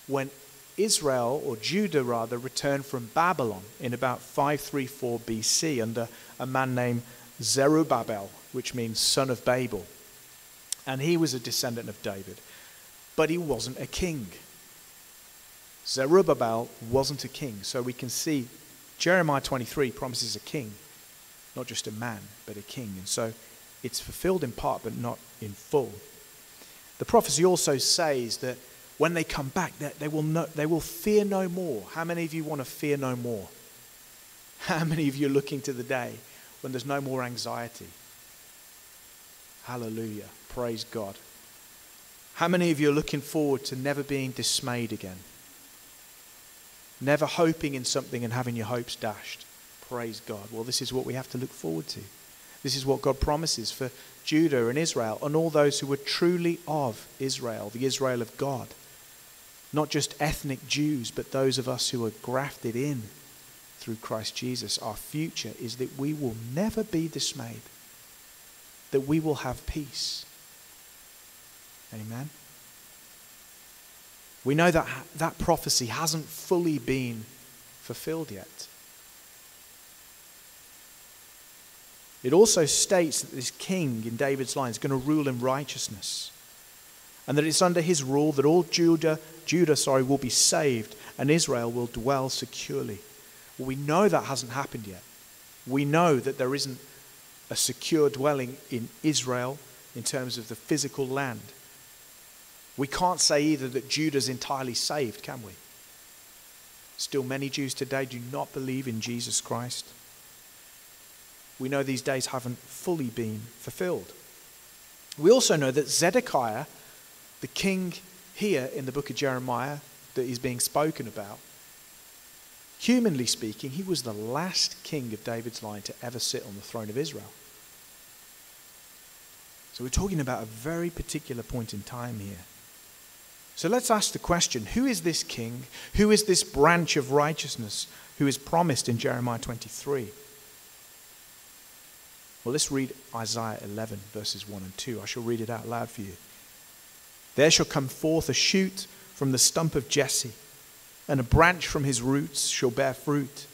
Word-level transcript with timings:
when 0.06 0.30
Israel, 0.76 1.42
or 1.44 1.56
Judah 1.56 2.02
rather, 2.02 2.38
returned 2.38 2.86
from 2.86 3.10
Babylon 3.14 3.62
in 3.78 3.92
about 3.92 4.20
534 4.20 5.20
BC 5.20 5.82
under 5.82 6.08
a 6.38 6.46
man 6.46 6.74
named 6.74 7.02
Zerubbabel, 7.42 8.30
which 8.52 8.74
means 8.74 8.98
son 8.98 9.30
of 9.30 9.44
Babel 9.44 9.84
and 10.86 11.00
he 11.00 11.16
was 11.16 11.34
a 11.34 11.38
descendant 11.40 11.88
of 11.88 12.02
David, 12.02 12.36
but 13.16 13.30
he 13.30 13.38
wasn't 13.38 13.80
a 13.80 13.86
king. 13.86 14.26
Zerubbabel 15.86 16.68
wasn't 16.90 17.24
a 17.24 17.28
king, 17.28 17.60
so 17.62 17.82
we 17.82 17.92
can 17.92 18.08
see 18.08 18.48
Jeremiah 18.98 19.40
23 19.40 19.92
promises 19.92 20.36
a 20.36 20.40
king, 20.40 20.72
not 21.54 21.66
just 21.66 21.86
a 21.86 21.92
man, 21.92 22.20
but 22.46 22.56
a 22.56 22.62
king. 22.62 22.94
And 22.98 23.08
so 23.08 23.32
it's 23.82 24.00
fulfilled 24.00 24.44
in 24.44 24.52
part, 24.52 24.82
but 24.82 24.96
not 24.96 25.18
in 25.40 25.52
full. 25.52 25.92
The 26.98 27.04
prophecy 27.04 27.44
also 27.44 27.78
says 27.78 28.38
that 28.38 28.58
when 28.98 29.14
they 29.14 29.24
come 29.24 29.48
back, 29.48 29.72
they 29.78 30.08
will, 30.08 30.22
no, 30.22 30.44
they 30.46 30.66
will 30.66 30.80
fear 30.80 31.24
no 31.24 31.48
more. 31.48 31.84
How 31.92 32.04
many 32.04 32.24
of 32.24 32.34
you 32.34 32.44
want 32.44 32.60
to 32.60 32.66
fear 32.66 32.98
no 32.98 33.16
more? 33.16 33.48
How 34.60 34.84
many 34.84 35.08
of 35.08 35.16
you 35.16 35.26
are 35.26 35.30
looking 35.30 35.62
to 35.62 35.72
the 35.72 35.82
day 35.82 36.14
when 36.60 36.72
there's 36.72 36.84
no 36.84 37.00
more 37.00 37.22
anxiety? 37.22 37.86
Hallelujah. 39.64 40.26
Praise 40.50 40.84
God. 40.84 41.16
How 42.34 42.48
many 42.48 42.70
of 42.70 42.80
you 42.80 42.90
are 42.90 42.94
looking 42.94 43.20
forward 43.20 43.64
to 43.66 43.76
never 43.76 44.02
being 44.02 44.32
dismayed 44.32 44.92
again? 44.92 45.18
Never 47.00 47.24
hoping 47.24 47.74
in 47.74 47.84
something 47.84 48.24
and 48.24 48.32
having 48.32 48.56
your 48.56 48.66
hopes 48.66 48.96
dashed? 48.96 49.46
Praise 49.88 50.20
God. 50.20 50.48
Well, 50.52 50.64
this 50.64 50.82
is 50.82 50.92
what 50.92 51.06
we 51.06 51.14
have 51.14 51.30
to 51.30 51.38
look 51.38 51.50
forward 51.50 51.88
to. 51.88 52.00
This 52.62 52.76
is 52.76 52.84
what 52.84 53.02
God 53.02 53.20
promises 53.20 53.70
for 53.70 53.90
Judah 54.24 54.68
and 54.68 54.78
Israel 54.78 55.18
and 55.22 55.34
all 55.34 55.50
those 55.50 55.80
who 55.80 55.86
were 55.86 55.96
truly 55.96 56.58
of 56.68 57.06
Israel, 57.18 57.70
the 57.70 57.86
Israel 57.86 58.20
of 58.20 58.36
God. 58.36 58.68
Not 59.72 59.88
just 59.88 60.14
ethnic 60.20 60.66
Jews, 60.66 61.10
but 61.10 61.32
those 61.32 61.56
of 61.56 61.68
us 61.68 61.90
who 61.90 62.04
are 62.04 62.12
grafted 62.22 62.76
in 62.76 63.04
through 63.78 63.96
Christ 63.96 64.34
Jesus. 64.34 64.78
Our 64.78 64.96
future 64.96 65.52
is 65.60 65.76
that 65.76 65.98
we 65.98 66.12
will 66.12 66.34
never 66.54 66.82
be 66.84 67.08
dismayed, 67.08 67.62
that 68.90 69.02
we 69.02 69.20
will 69.20 69.36
have 69.36 69.64
peace 69.66 70.26
Amen. 71.92 72.30
We 74.44 74.54
know 74.54 74.70
that 74.70 74.86
that 75.16 75.38
prophecy 75.38 75.86
hasn't 75.86 76.26
fully 76.26 76.78
been 76.78 77.24
fulfilled 77.82 78.30
yet. 78.30 78.68
It 82.22 82.32
also 82.32 82.66
states 82.66 83.22
that 83.22 83.34
this 83.34 83.50
king 83.52 84.04
in 84.04 84.16
David's 84.16 84.56
line 84.56 84.70
is 84.70 84.78
going 84.78 84.90
to 84.90 85.08
rule 85.08 85.26
in 85.28 85.40
righteousness. 85.40 86.30
And 87.26 87.38
that 87.38 87.44
it's 87.44 87.62
under 87.62 87.80
his 87.80 88.02
rule 88.02 88.32
that 88.32 88.44
all 88.44 88.64
Judah, 88.64 89.18
Judah 89.46 89.76
sorry, 89.76 90.02
will 90.02 90.18
be 90.18 90.28
saved 90.28 90.96
and 91.16 91.30
Israel 91.30 91.70
will 91.70 91.86
dwell 91.86 92.28
securely. 92.28 92.98
Well, 93.58 93.68
we 93.68 93.76
know 93.76 94.08
that 94.08 94.24
hasn't 94.24 94.52
happened 94.52 94.86
yet. 94.86 95.02
We 95.66 95.84
know 95.84 96.16
that 96.16 96.38
there 96.38 96.54
isn't 96.54 96.78
a 97.50 97.56
secure 97.56 98.10
dwelling 98.10 98.56
in 98.70 98.88
Israel 99.02 99.58
in 99.94 100.02
terms 100.02 100.38
of 100.38 100.48
the 100.48 100.54
physical 100.54 101.06
land. 101.06 101.40
We 102.76 102.86
can't 102.86 103.20
say 103.20 103.42
either 103.42 103.68
that 103.68 103.88
Judah's 103.88 104.28
entirely 104.28 104.74
saved, 104.74 105.22
can 105.22 105.42
we? 105.42 105.52
Still, 106.96 107.22
many 107.22 107.48
Jews 107.48 107.74
today 107.74 108.04
do 108.04 108.20
not 108.32 108.52
believe 108.52 108.86
in 108.86 109.00
Jesus 109.00 109.40
Christ. 109.40 109.86
We 111.60 111.68
know 111.68 111.82
these 111.82 112.02
days 112.02 112.26
haven't 112.26 112.58
fully 112.58 113.08
been 113.08 113.42
fulfilled. 113.58 114.12
We 115.18 115.30
also 115.30 115.56
know 115.56 115.70
that 115.70 115.88
Zedekiah, 115.88 116.64
the 117.42 117.46
king 117.46 117.92
here 118.34 118.70
in 118.74 118.86
the 118.86 118.92
book 118.92 119.10
of 119.10 119.16
Jeremiah 119.16 119.78
that 120.14 120.22
is 120.22 120.38
being 120.38 120.58
spoken 120.58 121.06
about, 121.06 121.38
humanly 122.78 123.26
speaking, 123.26 123.70
he 123.70 123.82
was 123.82 124.02
the 124.02 124.14
last 124.14 124.82
king 124.82 125.12
of 125.12 125.22
David's 125.22 125.62
line 125.62 125.82
to 125.82 125.94
ever 126.02 126.18
sit 126.18 126.44
on 126.46 126.54
the 126.54 126.62
throne 126.62 126.88
of 126.88 126.96
Israel. 126.96 127.30
So 129.74 129.84
we're 129.84 129.90
talking 129.90 130.20
about 130.20 130.42
a 130.42 130.46
very 130.46 130.88
particular 130.88 131.42
point 131.42 131.74
in 131.74 131.82
time 131.82 132.18
here. 132.20 132.44
So 133.54 133.68
let's 133.68 133.90
ask 133.90 134.12
the 134.12 134.18
question 134.18 134.64
who 134.64 134.86
is 134.86 135.02
this 135.02 135.22
king? 135.22 135.64
Who 135.96 136.10
is 136.10 136.24
this 136.24 136.42
branch 136.42 136.96
of 136.96 137.12
righteousness 137.12 137.86
who 138.18 138.26
is 138.26 138.38
promised 138.38 138.88
in 138.88 138.96
Jeremiah 138.96 139.38
23? 139.38 140.08
Well, 142.44 142.52
let's 142.52 142.72
read 142.72 142.94
Isaiah 143.14 143.58
11, 143.62 143.98
verses 144.12 144.48
1 144.48 144.62
and 144.62 144.76
2. 144.78 145.00
I 145.02 145.04
shall 145.04 145.22
read 145.22 145.40
it 145.40 145.50
out 145.50 145.68
loud 145.68 145.90
for 145.90 146.00
you. 146.00 146.14
There 147.34 147.50
shall 147.50 147.66
come 147.66 147.88
forth 147.88 148.28
a 148.28 148.34
shoot 148.34 148.86
from 149.14 149.32
the 149.32 149.38
stump 149.38 149.74
of 149.74 149.88
Jesse, 149.88 150.32
and 151.06 151.20
a 151.20 151.24
branch 151.24 151.66
from 151.66 151.84
his 151.84 152.00
roots 152.00 152.46
shall 152.46 152.70
bear 152.70 152.94
fruit. 152.94 153.46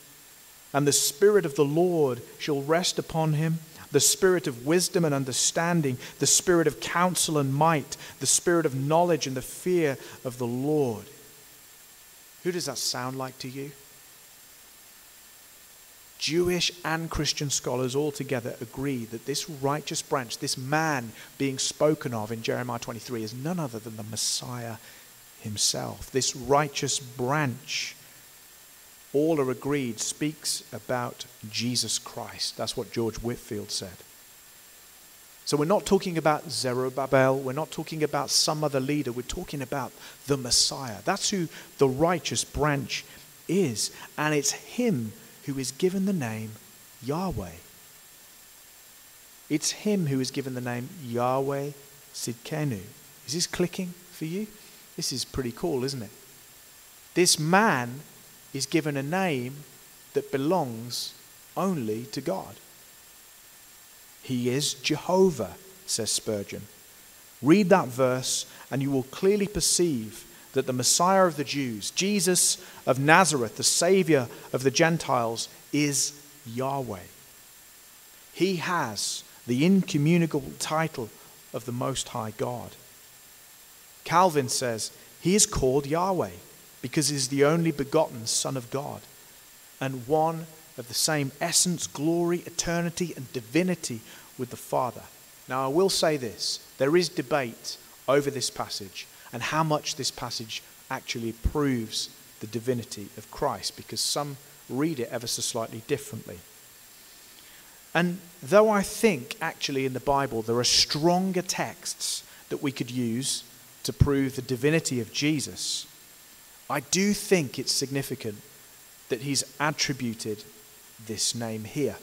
And 0.72 0.86
the 0.86 0.92
Spirit 0.92 1.44
of 1.44 1.56
the 1.56 1.64
Lord 1.64 2.22
shall 2.38 2.62
rest 2.62 2.98
upon 2.98 3.32
him 3.34 3.58
the 3.92 4.00
Spirit 4.00 4.46
of 4.46 4.66
wisdom 4.66 5.04
and 5.04 5.14
understanding, 5.14 5.96
the 6.18 6.26
Spirit 6.26 6.66
of 6.66 6.80
counsel 6.80 7.38
and 7.38 7.54
might, 7.54 7.96
the 8.20 8.26
Spirit 8.26 8.66
of 8.66 8.74
knowledge 8.74 9.26
and 9.26 9.36
the 9.36 9.42
fear 9.42 9.96
of 10.24 10.38
the 10.38 10.46
Lord. 10.46 11.06
Who 12.42 12.52
does 12.52 12.66
that 12.66 12.78
sound 12.78 13.16
like 13.16 13.38
to 13.38 13.48
you? 13.48 13.72
Jewish 16.18 16.72
and 16.84 17.10
Christian 17.10 17.50
scholars 17.50 17.94
all 17.94 18.10
together 18.10 18.56
agree 18.60 19.04
that 19.06 19.26
this 19.26 19.48
righteous 19.50 20.02
branch, 20.02 20.38
this 20.38 20.56
man 20.56 21.12
being 21.38 21.58
spoken 21.58 22.14
of 22.14 22.32
in 22.32 22.42
Jeremiah 22.42 22.78
23, 22.78 23.22
is 23.22 23.34
none 23.34 23.60
other 23.60 23.78
than 23.78 23.96
the 23.96 24.02
Messiah 24.02 24.76
himself. 25.40 26.10
This 26.10 26.34
righteous 26.34 26.98
branch, 26.98 27.94
all 29.12 29.40
are 29.40 29.50
agreed, 29.50 30.00
speaks 30.00 30.64
about 30.72 31.26
Jesus 31.50 31.98
Christ. 31.98 32.56
That's 32.56 32.76
what 32.76 32.92
George 32.92 33.16
Whitefield 33.16 33.70
said. 33.70 33.96
So 35.44 35.56
we're 35.56 35.66
not 35.66 35.86
talking 35.86 36.18
about 36.18 36.50
Zerubbabel, 36.50 37.38
we're 37.38 37.52
not 37.52 37.70
talking 37.70 38.02
about 38.02 38.30
some 38.30 38.64
other 38.64 38.80
leader, 38.80 39.12
we're 39.12 39.22
talking 39.22 39.62
about 39.62 39.92
the 40.26 40.36
Messiah. 40.36 40.96
That's 41.04 41.30
who 41.30 41.46
the 41.78 41.88
righteous 41.88 42.42
branch 42.42 43.04
is, 43.46 43.92
and 44.18 44.34
it's 44.34 44.50
him 44.50 45.12
who 45.46 45.58
is 45.58 45.72
given 45.72 46.04
the 46.04 46.12
name 46.12 46.52
Yahweh. 47.02 47.58
It's 49.48 49.70
him 49.70 50.06
who 50.06 50.20
is 50.20 50.30
given 50.30 50.54
the 50.54 50.60
name 50.60 50.88
Yahweh 51.04 51.70
Sidkenu. 52.12 52.82
Is 53.26 53.32
this 53.32 53.46
clicking 53.46 53.94
for 54.10 54.24
you? 54.24 54.46
This 54.96 55.12
is 55.12 55.24
pretty 55.24 55.52
cool, 55.52 55.84
isn't 55.84 56.02
it? 56.02 56.10
This 57.14 57.38
man 57.38 58.00
is 58.52 58.66
given 58.66 58.96
a 58.96 59.02
name 59.02 59.58
that 60.14 60.32
belongs 60.32 61.14
only 61.56 62.04
to 62.06 62.20
God. 62.20 62.56
He 64.22 64.50
is 64.50 64.74
Jehovah, 64.74 65.54
says 65.86 66.10
Spurgeon. 66.10 66.62
Read 67.40 67.68
that 67.68 67.88
verse, 67.88 68.46
and 68.70 68.82
you 68.82 68.90
will 68.90 69.04
clearly 69.04 69.46
perceive 69.46 70.25
that 70.56 70.66
the 70.66 70.72
Messiah 70.72 71.26
of 71.26 71.36
the 71.36 71.44
Jews, 71.44 71.90
Jesus 71.90 72.58
of 72.86 72.98
Nazareth, 72.98 73.56
the 73.56 73.62
Savior 73.62 74.26
of 74.54 74.62
the 74.62 74.70
Gentiles, 74.70 75.48
is 75.70 76.18
Yahweh. 76.46 77.06
He 78.32 78.56
has 78.56 79.22
the 79.46 79.64
incommunicable 79.64 80.52
title 80.58 81.10
of 81.52 81.66
the 81.66 81.72
Most 81.72 82.08
High 82.08 82.32
God. 82.38 82.70
Calvin 84.04 84.48
says 84.48 84.90
he 85.20 85.34
is 85.34 85.44
called 85.44 85.86
Yahweh 85.86 86.30
because 86.80 87.08
he 87.08 87.16
is 87.16 87.28
the 87.28 87.44
only 87.44 87.70
begotten 87.70 88.26
Son 88.26 88.56
of 88.56 88.70
God 88.70 89.02
and 89.78 90.06
one 90.06 90.46
of 90.78 90.88
the 90.88 90.94
same 90.94 91.32
essence, 91.38 91.86
glory, 91.86 92.38
eternity, 92.46 93.12
and 93.14 93.30
divinity 93.34 94.00
with 94.38 94.48
the 94.50 94.56
Father. 94.56 95.02
Now, 95.48 95.66
I 95.66 95.68
will 95.68 95.90
say 95.90 96.16
this 96.16 96.60
there 96.78 96.96
is 96.96 97.10
debate 97.10 97.76
over 98.08 98.30
this 98.30 98.48
passage 98.48 99.06
and 99.32 99.42
how 99.42 99.62
much 99.62 99.96
this 99.96 100.10
passage 100.10 100.62
actually 100.90 101.32
proves 101.32 102.10
the 102.40 102.46
divinity 102.46 103.08
of 103.16 103.30
Christ, 103.30 103.76
because 103.76 104.00
some 104.00 104.36
read 104.68 105.00
it 105.00 105.08
ever 105.10 105.26
so 105.26 105.42
slightly 105.42 105.82
differently. 105.86 106.38
And 107.94 108.18
though 108.42 108.68
I 108.68 108.82
think 108.82 109.36
actually 109.40 109.86
in 109.86 109.94
the 109.94 110.00
Bible 110.00 110.42
there 110.42 110.58
are 110.58 110.64
stronger 110.64 111.42
texts 111.42 112.22
that 112.50 112.62
we 112.62 112.72
could 112.72 112.90
use 112.90 113.42
to 113.84 113.92
prove 113.92 114.36
the 114.36 114.42
divinity 114.42 115.00
of 115.00 115.12
Jesus, 115.12 115.86
I 116.68 116.80
do 116.80 117.14
think 117.14 117.58
it's 117.58 117.72
significant 117.72 118.36
that 119.08 119.22
he's 119.22 119.44
attributed 119.58 120.44
this 121.06 121.34
name 121.34 121.64
here. 121.64 121.96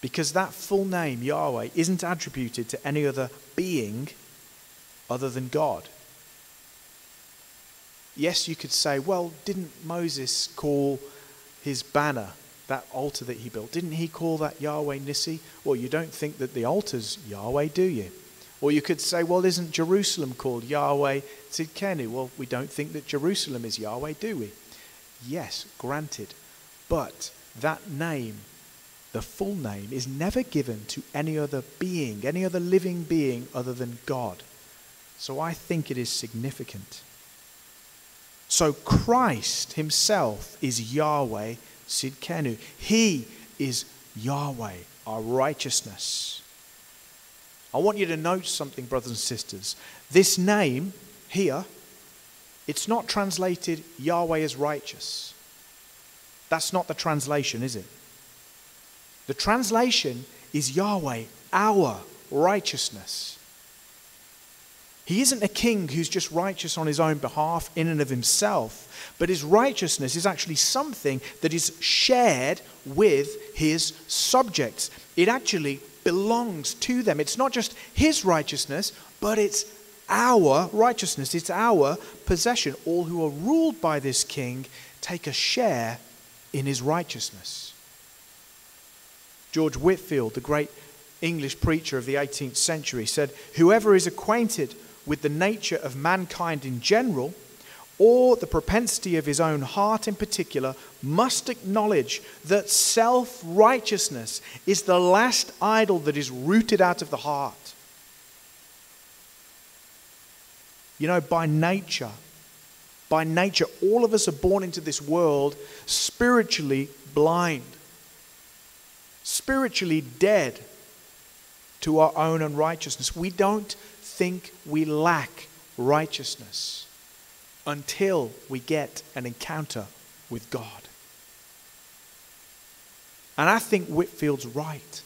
Because 0.00 0.32
that 0.32 0.52
full 0.52 0.84
name, 0.84 1.22
Yahweh, 1.22 1.70
isn't 1.74 2.04
attributed 2.04 2.68
to 2.68 2.86
any 2.86 3.06
other 3.06 3.30
being 3.56 4.10
other 5.10 5.30
than 5.30 5.48
God. 5.48 5.88
Yes, 8.16 8.48
you 8.48 8.56
could 8.56 8.72
say, 8.72 8.98
well, 8.98 9.32
didn't 9.44 9.70
Moses 9.84 10.48
call 10.56 10.98
his 11.62 11.82
banner, 11.82 12.30
that 12.66 12.84
altar 12.92 13.24
that 13.24 13.38
he 13.38 13.48
built, 13.48 13.72
didn't 13.72 13.92
he 13.92 14.08
call 14.08 14.38
that 14.38 14.60
Yahweh 14.60 14.98
Nissi? 14.98 15.38
Well, 15.64 15.76
you 15.76 15.88
don't 15.88 16.12
think 16.12 16.38
that 16.38 16.52
the 16.52 16.64
altar's 16.64 17.18
Yahweh, 17.26 17.68
do 17.68 17.82
you? 17.82 18.10
Or 18.60 18.72
you 18.72 18.82
could 18.82 19.00
say, 19.00 19.22
well, 19.22 19.44
isn't 19.44 19.70
Jerusalem 19.70 20.34
called 20.34 20.64
Yahweh 20.64 21.20
Tzidkenu? 21.50 22.08
Well, 22.08 22.30
we 22.36 22.44
don't 22.44 22.70
think 22.70 22.92
that 22.92 23.06
Jerusalem 23.06 23.64
is 23.64 23.78
Yahweh, 23.78 24.14
do 24.20 24.36
we? 24.36 24.50
Yes, 25.26 25.64
granted. 25.78 26.34
But 26.88 27.30
that 27.60 27.88
name, 27.88 28.38
the 29.12 29.22
full 29.22 29.54
name, 29.54 29.88
is 29.92 30.08
never 30.08 30.42
given 30.42 30.84
to 30.88 31.02
any 31.14 31.38
other 31.38 31.62
being, 31.78 32.26
any 32.26 32.44
other 32.44 32.60
living 32.60 33.04
being 33.04 33.46
other 33.54 33.72
than 33.72 33.98
God. 34.06 34.42
So 35.18 35.40
I 35.40 35.52
think 35.52 35.90
it 35.90 35.98
is 35.98 36.08
significant. 36.08 37.02
So 38.48 38.72
Christ 38.72 39.74
himself 39.74 40.56
is 40.62 40.94
Yahweh 40.94 41.54
Sidkenu. 41.86 42.56
He 42.78 43.26
is 43.58 43.84
Yahweh, 44.16 44.76
our 45.06 45.20
righteousness. 45.20 46.42
I 47.74 47.78
want 47.78 47.98
you 47.98 48.06
to 48.06 48.16
note 48.16 48.46
something, 48.46 48.86
brothers 48.86 49.10
and 49.10 49.18
sisters. 49.18 49.76
This 50.10 50.38
name 50.38 50.94
here, 51.28 51.64
it's 52.66 52.88
not 52.88 53.08
translated 53.08 53.82
Yahweh 53.98 54.38
is 54.38 54.56
righteous. 54.56 55.34
That's 56.48 56.72
not 56.72 56.88
the 56.88 56.94
translation, 56.94 57.62
is 57.62 57.76
it? 57.76 57.84
The 59.26 59.34
translation 59.34 60.24
is 60.54 60.74
Yahweh, 60.74 61.24
our 61.52 62.00
righteousness. 62.30 63.37
He 65.08 65.22
isn't 65.22 65.42
a 65.42 65.48
king 65.48 65.88
who's 65.88 66.10
just 66.10 66.30
righteous 66.30 66.76
on 66.76 66.86
his 66.86 67.00
own 67.00 67.16
behalf 67.16 67.70
in 67.74 67.88
and 67.88 68.02
of 68.02 68.10
himself, 68.10 69.14
but 69.18 69.30
his 69.30 69.42
righteousness 69.42 70.16
is 70.16 70.26
actually 70.26 70.56
something 70.56 71.22
that 71.40 71.54
is 71.54 71.74
shared 71.80 72.60
with 72.84 73.56
his 73.56 73.94
subjects. 74.06 74.90
It 75.16 75.28
actually 75.28 75.80
belongs 76.04 76.74
to 76.74 77.02
them. 77.02 77.20
It's 77.20 77.38
not 77.38 77.52
just 77.52 77.74
his 77.94 78.22
righteousness, 78.22 78.92
but 79.18 79.38
it's 79.38 79.64
our 80.10 80.68
righteousness. 80.74 81.34
It's 81.34 81.48
our 81.48 81.96
possession. 82.26 82.74
All 82.84 83.04
who 83.04 83.24
are 83.24 83.30
ruled 83.30 83.80
by 83.80 84.00
this 84.00 84.24
king 84.24 84.66
take 85.00 85.26
a 85.26 85.32
share 85.32 86.00
in 86.52 86.66
his 86.66 86.82
righteousness. 86.82 87.72
George 89.52 89.78
Whitefield, 89.78 90.34
the 90.34 90.42
great 90.42 90.70
English 91.22 91.62
preacher 91.62 91.96
of 91.96 92.04
the 92.04 92.16
18th 92.16 92.56
century, 92.56 93.06
said, 93.06 93.32
Whoever 93.54 93.94
is 93.94 94.06
acquainted 94.06 94.74
with 95.08 95.22
the 95.22 95.28
nature 95.28 95.76
of 95.76 95.96
mankind 95.96 96.64
in 96.64 96.80
general, 96.80 97.34
or 97.98 98.36
the 98.36 98.46
propensity 98.46 99.16
of 99.16 99.26
his 99.26 99.40
own 99.40 99.62
heart 99.62 100.06
in 100.06 100.14
particular, 100.14 100.76
must 101.02 101.48
acknowledge 101.48 102.22
that 102.44 102.70
self 102.70 103.42
righteousness 103.44 104.40
is 104.66 104.82
the 104.82 105.00
last 105.00 105.52
idol 105.60 105.98
that 106.00 106.16
is 106.16 106.30
rooted 106.30 106.80
out 106.80 107.02
of 107.02 107.10
the 107.10 107.16
heart. 107.16 107.74
You 110.98 111.08
know, 111.08 111.20
by 111.20 111.46
nature, 111.46 112.10
by 113.08 113.24
nature, 113.24 113.66
all 113.82 114.04
of 114.04 114.12
us 114.12 114.28
are 114.28 114.32
born 114.32 114.62
into 114.62 114.80
this 114.80 115.00
world 115.00 115.56
spiritually 115.86 116.88
blind, 117.14 117.64
spiritually 119.22 120.02
dead 120.18 120.60
to 121.80 122.00
our 122.00 122.12
own 122.16 122.42
unrighteousness. 122.42 123.16
We 123.16 123.30
don't 123.30 123.74
think 124.18 124.52
we 124.66 124.84
lack 124.84 125.46
righteousness 125.76 126.88
until 127.64 128.32
we 128.48 128.58
get 128.58 129.04
an 129.14 129.26
encounter 129.26 129.86
with 130.28 130.50
God. 130.50 130.82
And 133.36 133.48
I 133.48 133.60
think 133.60 133.86
Whitefield's 133.86 134.44
right. 134.44 135.02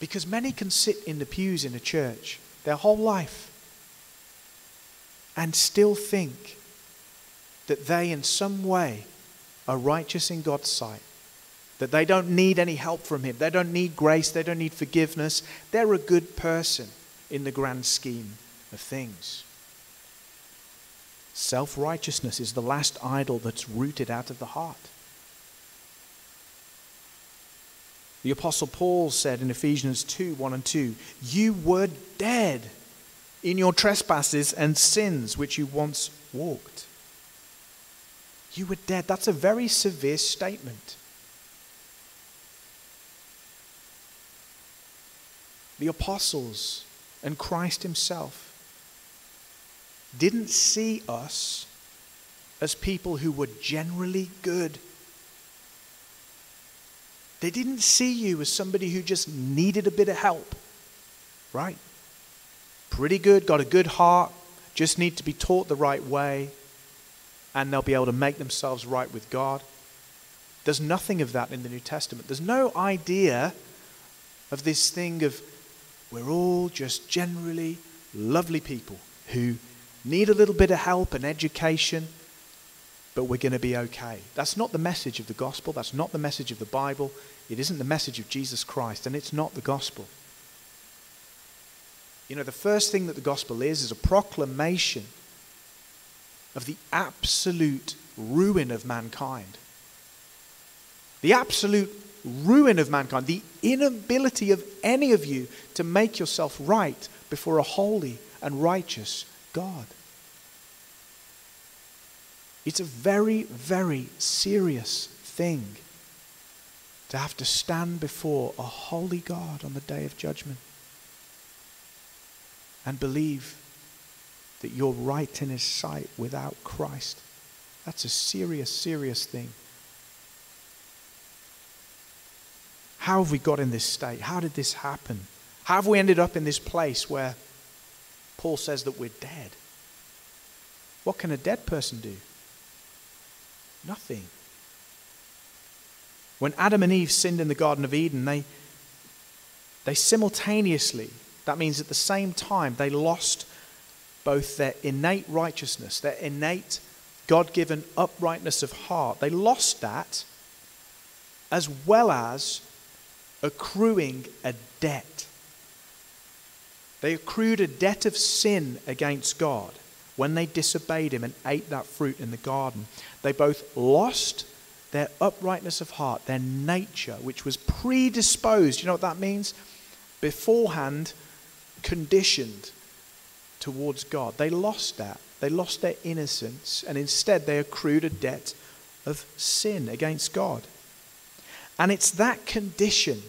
Because 0.00 0.26
many 0.26 0.50
can 0.50 0.70
sit 0.70 0.96
in 1.04 1.18
the 1.18 1.26
pews 1.26 1.66
in 1.66 1.74
a 1.74 1.78
church 1.78 2.40
their 2.64 2.76
whole 2.76 2.96
life 2.96 3.50
and 5.36 5.54
still 5.54 5.94
think 5.94 6.56
that 7.66 7.86
they, 7.86 8.10
in 8.10 8.22
some 8.22 8.64
way, 8.64 9.04
are 9.68 9.76
righteous 9.76 10.30
in 10.30 10.40
God's 10.40 10.70
sight. 10.70 11.03
That 11.84 11.90
they 11.90 12.06
don't 12.06 12.30
need 12.30 12.58
any 12.58 12.76
help 12.76 13.02
from 13.02 13.24
Him. 13.24 13.36
They 13.38 13.50
don't 13.50 13.70
need 13.70 13.94
grace. 13.94 14.30
They 14.30 14.42
don't 14.42 14.58
need 14.58 14.72
forgiveness. 14.72 15.42
They're 15.70 15.92
a 15.92 15.98
good 15.98 16.34
person 16.34 16.88
in 17.28 17.44
the 17.44 17.50
grand 17.50 17.84
scheme 17.84 18.38
of 18.72 18.80
things. 18.80 19.44
Self 21.34 21.76
righteousness 21.76 22.40
is 22.40 22.54
the 22.54 22.62
last 22.62 22.96
idol 23.04 23.38
that's 23.38 23.68
rooted 23.68 24.10
out 24.10 24.30
of 24.30 24.38
the 24.38 24.46
heart. 24.46 24.78
The 28.22 28.30
Apostle 28.30 28.68
Paul 28.68 29.10
said 29.10 29.42
in 29.42 29.50
Ephesians 29.50 30.04
2 30.04 30.36
1 30.36 30.54
and 30.54 30.64
2, 30.64 30.94
You 31.22 31.52
were 31.52 31.90
dead 32.16 32.70
in 33.42 33.58
your 33.58 33.74
trespasses 33.74 34.54
and 34.54 34.78
sins 34.78 35.36
which 35.36 35.58
you 35.58 35.66
once 35.66 36.10
walked. 36.32 36.86
You 38.54 38.64
were 38.64 38.78
dead. 38.86 39.06
That's 39.06 39.28
a 39.28 39.32
very 39.32 39.68
severe 39.68 40.16
statement. 40.16 40.96
The 45.78 45.86
apostles 45.88 46.84
and 47.22 47.36
Christ 47.36 47.82
Himself 47.82 48.52
didn't 50.18 50.48
see 50.48 51.02
us 51.08 51.66
as 52.60 52.74
people 52.74 53.18
who 53.18 53.32
were 53.32 53.48
generally 53.60 54.30
good. 54.42 54.78
They 57.40 57.50
didn't 57.50 57.80
see 57.80 58.12
you 58.12 58.40
as 58.40 58.48
somebody 58.48 58.90
who 58.90 59.02
just 59.02 59.28
needed 59.28 59.86
a 59.86 59.90
bit 59.90 60.08
of 60.08 60.16
help, 60.16 60.54
right? 61.52 61.76
Pretty 62.90 63.18
good, 63.18 63.44
got 63.44 63.60
a 63.60 63.64
good 63.64 63.86
heart, 63.86 64.32
just 64.74 64.98
need 64.98 65.16
to 65.16 65.24
be 65.24 65.32
taught 65.32 65.68
the 65.68 65.74
right 65.74 66.02
way, 66.02 66.50
and 67.54 67.72
they'll 67.72 67.82
be 67.82 67.94
able 67.94 68.06
to 68.06 68.12
make 68.12 68.38
themselves 68.38 68.86
right 68.86 69.12
with 69.12 69.28
God. 69.30 69.62
There's 70.64 70.80
nothing 70.80 71.20
of 71.20 71.32
that 71.32 71.52
in 71.52 71.62
the 71.62 71.68
New 71.68 71.80
Testament. 71.80 72.28
There's 72.28 72.40
no 72.40 72.72
idea 72.74 73.52
of 74.50 74.64
this 74.64 74.90
thing 74.90 75.22
of 75.22 75.42
we're 76.14 76.30
all 76.30 76.68
just 76.68 77.08
generally 77.08 77.76
lovely 78.14 78.60
people 78.60 78.98
who 79.32 79.56
need 80.04 80.28
a 80.28 80.34
little 80.34 80.54
bit 80.54 80.70
of 80.70 80.78
help 80.78 81.12
and 81.12 81.24
education, 81.24 82.06
but 83.16 83.24
we're 83.24 83.36
going 83.36 83.52
to 83.52 83.58
be 83.58 83.76
okay. 83.76 84.20
That's 84.36 84.56
not 84.56 84.70
the 84.70 84.78
message 84.78 85.18
of 85.18 85.26
the 85.26 85.34
gospel. 85.34 85.72
That's 85.72 85.92
not 85.92 86.12
the 86.12 86.18
message 86.18 86.52
of 86.52 86.60
the 86.60 86.66
Bible. 86.66 87.10
It 87.50 87.58
isn't 87.58 87.78
the 87.78 87.84
message 87.84 88.20
of 88.20 88.28
Jesus 88.28 88.62
Christ, 88.62 89.06
and 89.06 89.16
it's 89.16 89.32
not 89.32 89.54
the 89.54 89.60
gospel. 89.60 90.06
You 92.28 92.36
know, 92.36 92.44
the 92.44 92.52
first 92.52 92.92
thing 92.92 93.08
that 93.08 93.16
the 93.16 93.20
gospel 93.20 93.60
is 93.60 93.82
is 93.82 93.90
a 93.90 93.96
proclamation 93.96 95.06
of 96.54 96.64
the 96.64 96.76
absolute 96.92 97.96
ruin 98.16 98.70
of 98.70 98.84
mankind. 98.84 99.58
The 101.22 101.32
absolute 101.32 102.03
ruin 102.24 102.78
of 102.78 102.90
mankind, 102.90 103.26
the 103.26 103.42
inability 103.62 104.50
of 104.50 104.64
any 104.82 105.12
of 105.12 105.24
you 105.24 105.46
to 105.74 105.84
make 105.84 106.18
yourself 106.18 106.56
right 106.60 107.08
before 107.30 107.58
a 107.58 107.62
holy 107.62 108.18
and 108.40 108.62
righteous 108.62 109.24
God. 109.52 109.86
It's 112.64 112.80
a 112.80 112.84
very, 112.84 113.42
very 113.42 114.08
serious 114.18 115.06
thing 115.06 115.76
to 117.10 117.18
have 117.18 117.36
to 117.36 117.44
stand 117.44 118.00
before 118.00 118.54
a 118.58 118.62
holy 118.62 119.18
God 119.18 119.64
on 119.64 119.74
the 119.74 119.80
day 119.80 120.04
of 120.04 120.16
judgment 120.16 120.58
and 122.86 122.98
believe 122.98 123.56
that 124.62 124.72
you're 124.72 124.92
right 124.92 125.42
in 125.42 125.50
His 125.50 125.62
sight 125.62 126.08
without 126.16 126.56
Christ. 126.64 127.20
That's 127.84 128.04
a 128.04 128.08
serious, 128.08 128.70
serious 128.70 129.26
thing. 129.26 129.50
How 133.04 133.22
have 133.22 133.30
we 133.30 133.38
got 133.38 133.60
in 133.60 133.70
this 133.70 133.84
state? 133.84 134.22
How 134.22 134.40
did 134.40 134.54
this 134.54 134.72
happen? 134.72 135.26
How 135.64 135.74
have 135.74 135.86
we 135.86 135.98
ended 135.98 136.18
up 136.18 136.38
in 136.38 136.44
this 136.44 136.58
place 136.58 137.10
where 137.10 137.34
Paul 138.38 138.56
says 138.56 138.84
that 138.84 138.98
we're 138.98 139.10
dead? 139.20 139.50
What 141.04 141.18
can 141.18 141.30
a 141.30 141.36
dead 141.36 141.66
person 141.66 142.00
do? 142.00 142.16
Nothing. 143.86 144.24
When 146.38 146.54
Adam 146.56 146.82
and 146.82 146.90
Eve 146.90 147.12
sinned 147.12 147.42
in 147.42 147.48
the 147.48 147.54
Garden 147.54 147.84
of 147.84 147.92
Eden, 147.92 148.24
they, 148.24 148.44
they 149.84 149.92
simultaneously, 149.92 151.10
that 151.44 151.58
means 151.58 151.82
at 151.82 151.88
the 151.88 151.94
same 151.94 152.32
time, 152.32 152.76
they 152.78 152.88
lost 152.88 153.46
both 154.24 154.56
their 154.56 154.76
innate 154.82 155.26
righteousness, 155.28 156.00
their 156.00 156.14
innate 156.14 156.80
God 157.26 157.52
given 157.52 157.84
uprightness 157.98 158.62
of 158.62 158.72
heart. 158.72 159.20
They 159.20 159.28
lost 159.28 159.82
that 159.82 160.24
as 161.52 161.68
well 161.68 162.10
as 162.10 162.62
accruing 163.44 164.24
a 164.42 164.54
debt. 164.80 165.26
They 167.00 167.14
accrued 167.14 167.60
a 167.60 167.66
debt 167.66 168.06
of 168.06 168.16
sin 168.16 168.78
against 168.86 169.38
God 169.38 169.72
when 170.16 170.34
they 170.34 170.46
disobeyed 170.46 171.12
Him 171.12 171.22
and 171.22 171.34
ate 171.44 171.68
that 171.70 171.86
fruit 171.86 172.18
in 172.18 172.30
the 172.30 172.38
garden. 172.38 172.86
They 173.22 173.32
both 173.32 173.76
lost 173.76 174.46
their 174.90 175.08
uprightness 175.20 175.80
of 175.80 175.90
heart, 175.90 176.24
their 176.26 176.38
nature, 176.38 177.16
which 177.20 177.44
was 177.44 177.56
predisposed. 177.56 178.80
You 178.80 178.86
know 178.86 178.94
what 178.94 179.00
that 179.02 179.18
means? 179.18 179.52
Beforehand, 180.20 181.12
conditioned 181.82 182.70
towards 183.60 184.04
God. 184.04 184.38
They 184.38 184.50
lost 184.50 184.96
that. 184.98 185.20
They 185.40 185.48
lost 185.50 185.82
their 185.82 185.96
innocence, 186.04 186.84
and 186.86 186.96
instead 186.96 187.44
they 187.44 187.58
accrued 187.58 188.04
a 188.04 188.10
debt 188.10 188.54
of 189.04 189.26
sin 189.36 189.88
against 189.88 190.32
God. 190.32 190.62
And 191.78 191.92
it's 191.92 192.10
that 192.12 192.46
condition, 192.46 193.22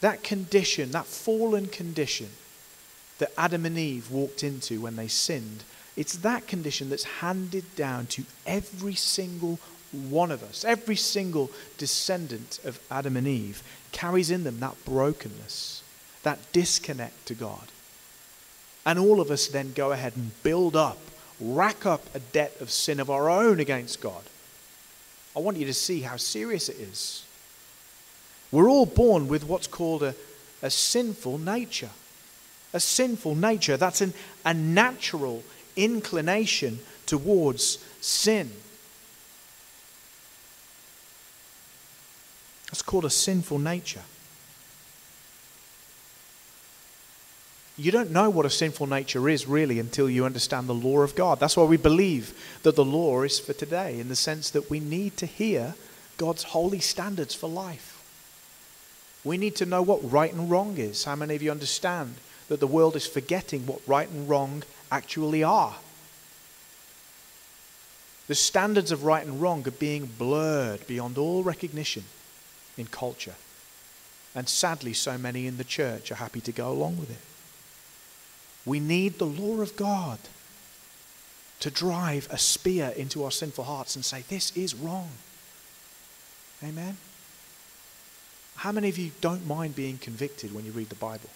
that 0.00 0.22
condition, 0.22 0.92
that 0.92 1.06
fallen 1.06 1.66
condition 1.66 2.28
that 3.18 3.32
Adam 3.36 3.66
and 3.66 3.76
Eve 3.76 4.10
walked 4.10 4.42
into 4.42 4.80
when 4.80 4.96
they 4.96 5.08
sinned. 5.08 5.64
It's 5.96 6.16
that 6.18 6.46
condition 6.46 6.90
that's 6.90 7.04
handed 7.04 7.64
down 7.74 8.06
to 8.06 8.24
every 8.46 8.94
single 8.94 9.58
one 9.92 10.30
of 10.30 10.42
us. 10.42 10.64
Every 10.64 10.96
single 10.96 11.50
descendant 11.76 12.60
of 12.64 12.80
Adam 12.90 13.16
and 13.16 13.26
Eve 13.26 13.62
carries 13.90 14.30
in 14.30 14.44
them 14.44 14.60
that 14.60 14.76
brokenness, 14.84 15.82
that 16.22 16.38
disconnect 16.52 17.26
to 17.26 17.34
God. 17.34 17.68
And 18.86 18.98
all 18.98 19.20
of 19.20 19.30
us 19.30 19.48
then 19.48 19.72
go 19.72 19.92
ahead 19.92 20.14
and 20.16 20.42
build 20.42 20.76
up, 20.76 20.98
rack 21.40 21.84
up 21.84 22.02
a 22.14 22.20
debt 22.20 22.54
of 22.60 22.70
sin 22.70 23.00
of 23.00 23.10
our 23.10 23.28
own 23.28 23.60
against 23.60 24.00
God. 24.00 24.22
I 25.36 25.40
want 25.40 25.56
you 25.56 25.66
to 25.66 25.74
see 25.74 26.02
how 26.02 26.16
serious 26.16 26.68
it 26.68 26.78
is. 26.78 27.24
We're 28.50 28.68
all 28.68 28.86
born 28.86 29.28
with 29.28 29.44
what's 29.44 29.66
called 29.66 30.02
a, 30.02 30.14
a 30.62 30.70
sinful 30.70 31.38
nature. 31.38 31.90
A 32.72 32.80
sinful 32.80 33.34
nature. 33.34 33.76
That's 33.76 34.00
an, 34.00 34.14
a 34.44 34.54
natural 34.54 35.42
inclination 35.76 36.80
towards 37.06 37.78
sin. 38.00 38.50
That's 42.66 42.82
called 42.82 43.04
a 43.04 43.10
sinful 43.10 43.58
nature. 43.58 44.02
You 47.78 47.92
don't 47.92 48.10
know 48.10 48.28
what 48.28 48.44
a 48.44 48.50
sinful 48.50 48.88
nature 48.88 49.28
is 49.28 49.46
really 49.46 49.78
until 49.78 50.10
you 50.10 50.24
understand 50.24 50.66
the 50.66 50.74
law 50.74 51.02
of 51.02 51.14
God. 51.14 51.38
That's 51.38 51.56
why 51.56 51.64
we 51.64 51.76
believe 51.76 52.58
that 52.64 52.74
the 52.74 52.84
law 52.84 53.22
is 53.22 53.38
for 53.38 53.52
today, 53.52 54.00
in 54.00 54.08
the 54.08 54.16
sense 54.16 54.50
that 54.50 54.68
we 54.68 54.80
need 54.80 55.16
to 55.18 55.26
hear 55.26 55.74
God's 56.16 56.42
holy 56.42 56.80
standards 56.80 57.34
for 57.34 57.48
life. 57.48 57.97
We 59.28 59.36
need 59.36 59.56
to 59.56 59.66
know 59.66 59.82
what 59.82 60.10
right 60.10 60.32
and 60.32 60.50
wrong 60.50 60.78
is. 60.78 61.04
How 61.04 61.14
many 61.14 61.34
of 61.34 61.42
you 61.42 61.50
understand 61.50 62.14
that 62.48 62.60
the 62.60 62.66
world 62.66 62.96
is 62.96 63.06
forgetting 63.06 63.66
what 63.66 63.86
right 63.86 64.08
and 64.08 64.26
wrong 64.26 64.62
actually 64.90 65.42
are? 65.42 65.76
The 68.26 68.34
standards 68.34 68.90
of 68.90 69.04
right 69.04 69.26
and 69.26 69.38
wrong 69.38 69.68
are 69.68 69.72
being 69.72 70.06
blurred 70.06 70.86
beyond 70.86 71.18
all 71.18 71.42
recognition 71.42 72.04
in 72.78 72.86
culture. 72.86 73.34
And 74.34 74.48
sadly, 74.48 74.94
so 74.94 75.18
many 75.18 75.46
in 75.46 75.58
the 75.58 75.64
church 75.64 76.10
are 76.10 76.14
happy 76.14 76.40
to 76.40 76.52
go 76.52 76.70
along 76.70 76.96
with 76.96 77.10
it. 77.10 77.20
We 78.64 78.80
need 78.80 79.18
the 79.18 79.26
law 79.26 79.60
of 79.60 79.76
God 79.76 80.20
to 81.60 81.70
drive 81.70 82.28
a 82.30 82.38
spear 82.38 82.94
into 82.96 83.24
our 83.24 83.30
sinful 83.30 83.64
hearts 83.64 83.94
and 83.94 84.06
say, 84.06 84.24
This 84.26 84.56
is 84.56 84.74
wrong. 84.74 85.10
Amen? 86.64 86.96
How 88.58 88.72
many 88.72 88.88
of 88.88 88.98
you 88.98 89.12
don't 89.20 89.46
mind 89.46 89.76
being 89.76 89.98
convicted 89.98 90.52
when 90.52 90.64
you 90.64 90.72
read 90.72 90.88
the 90.88 90.96
Bible? 90.96 91.30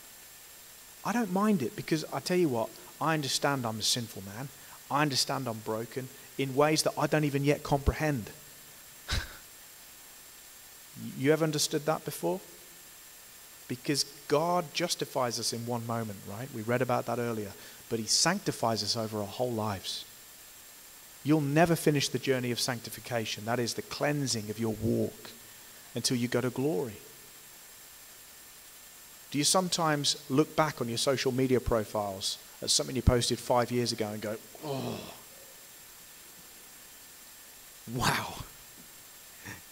I 1.04 1.12
don't 1.12 1.32
mind 1.32 1.62
it 1.62 1.76
because 1.76 2.04
I 2.12 2.18
tell 2.18 2.36
you 2.36 2.48
what, 2.48 2.68
I 3.00 3.14
understand 3.14 3.64
I'm 3.64 3.78
a 3.78 3.82
sinful 3.82 4.24
man. 4.24 4.48
I 4.90 5.02
understand 5.02 5.46
I'm 5.46 5.58
broken 5.58 6.08
in 6.36 6.56
ways 6.56 6.82
that 6.82 6.94
I 6.98 7.06
don't 7.06 7.22
even 7.22 7.44
yet 7.44 7.62
comprehend. 7.62 8.30
You 11.16 11.32
ever 11.32 11.44
understood 11.44 11.86
that 11.86 12.04
before? 12.04 12.40
Because 13.66 14.04
God 14.28 14.66
justifies 14.74 15.40
us 15.40 15.52
in 15.52 15.64
one 15.64 15.86
moment, 15.86 16.18
right? 16.28 16.48
We 16.54 16.62
read 16.62 16.82
about 16.82 17.06
that 17.06 17.18
earlier. 17.18 17.52
But 17.88 17.98
He 17.98 18.06
sanctifies 18.06 18.82
us 18.82 18.96
over 18.96 19.20
our 19.20 19.26
whole 19.26 19.50
lives. 19.50 20.04
You'll 21.24 21.40
never 21.40 21.76
finish 21.76 22.08
the 22.08 22.18
journey 22.18 22.50
of 22.50 22.60
sanctification. 22.60 23.46
That 23.46 23.58
is 23.58 23.74
the 23.74 23.82
cleansing 23.82 24.50
of 24.50 24.58
your 24.58 24.74
walk 24.82 25.30
until 25.94 26.16
you 26.16 26.28
go 26.28 26.40
to 26.40 26.50
glory. 26.50 26.96
Do 29.32 29.38
you 29.38 29.44
sometimes 29.44 30.22
look 30.28 30.54
back 30.54 30.82
on 30.82 30.90
your 30.90 30.98
social 30.98 31.32
media 31.32 31.58
profiles 31.58 32.36
at 32.60 32.68
something 32.68 32.94
you 32.94 33.00
posted 33.00 33.38
five 33.38 33.72
years 33.72 33.90
ago 33.90 34.08
and 34.08 34.20
go, 34.20 34.36
oh, 34.62 35.00
wow, 37.94 38.34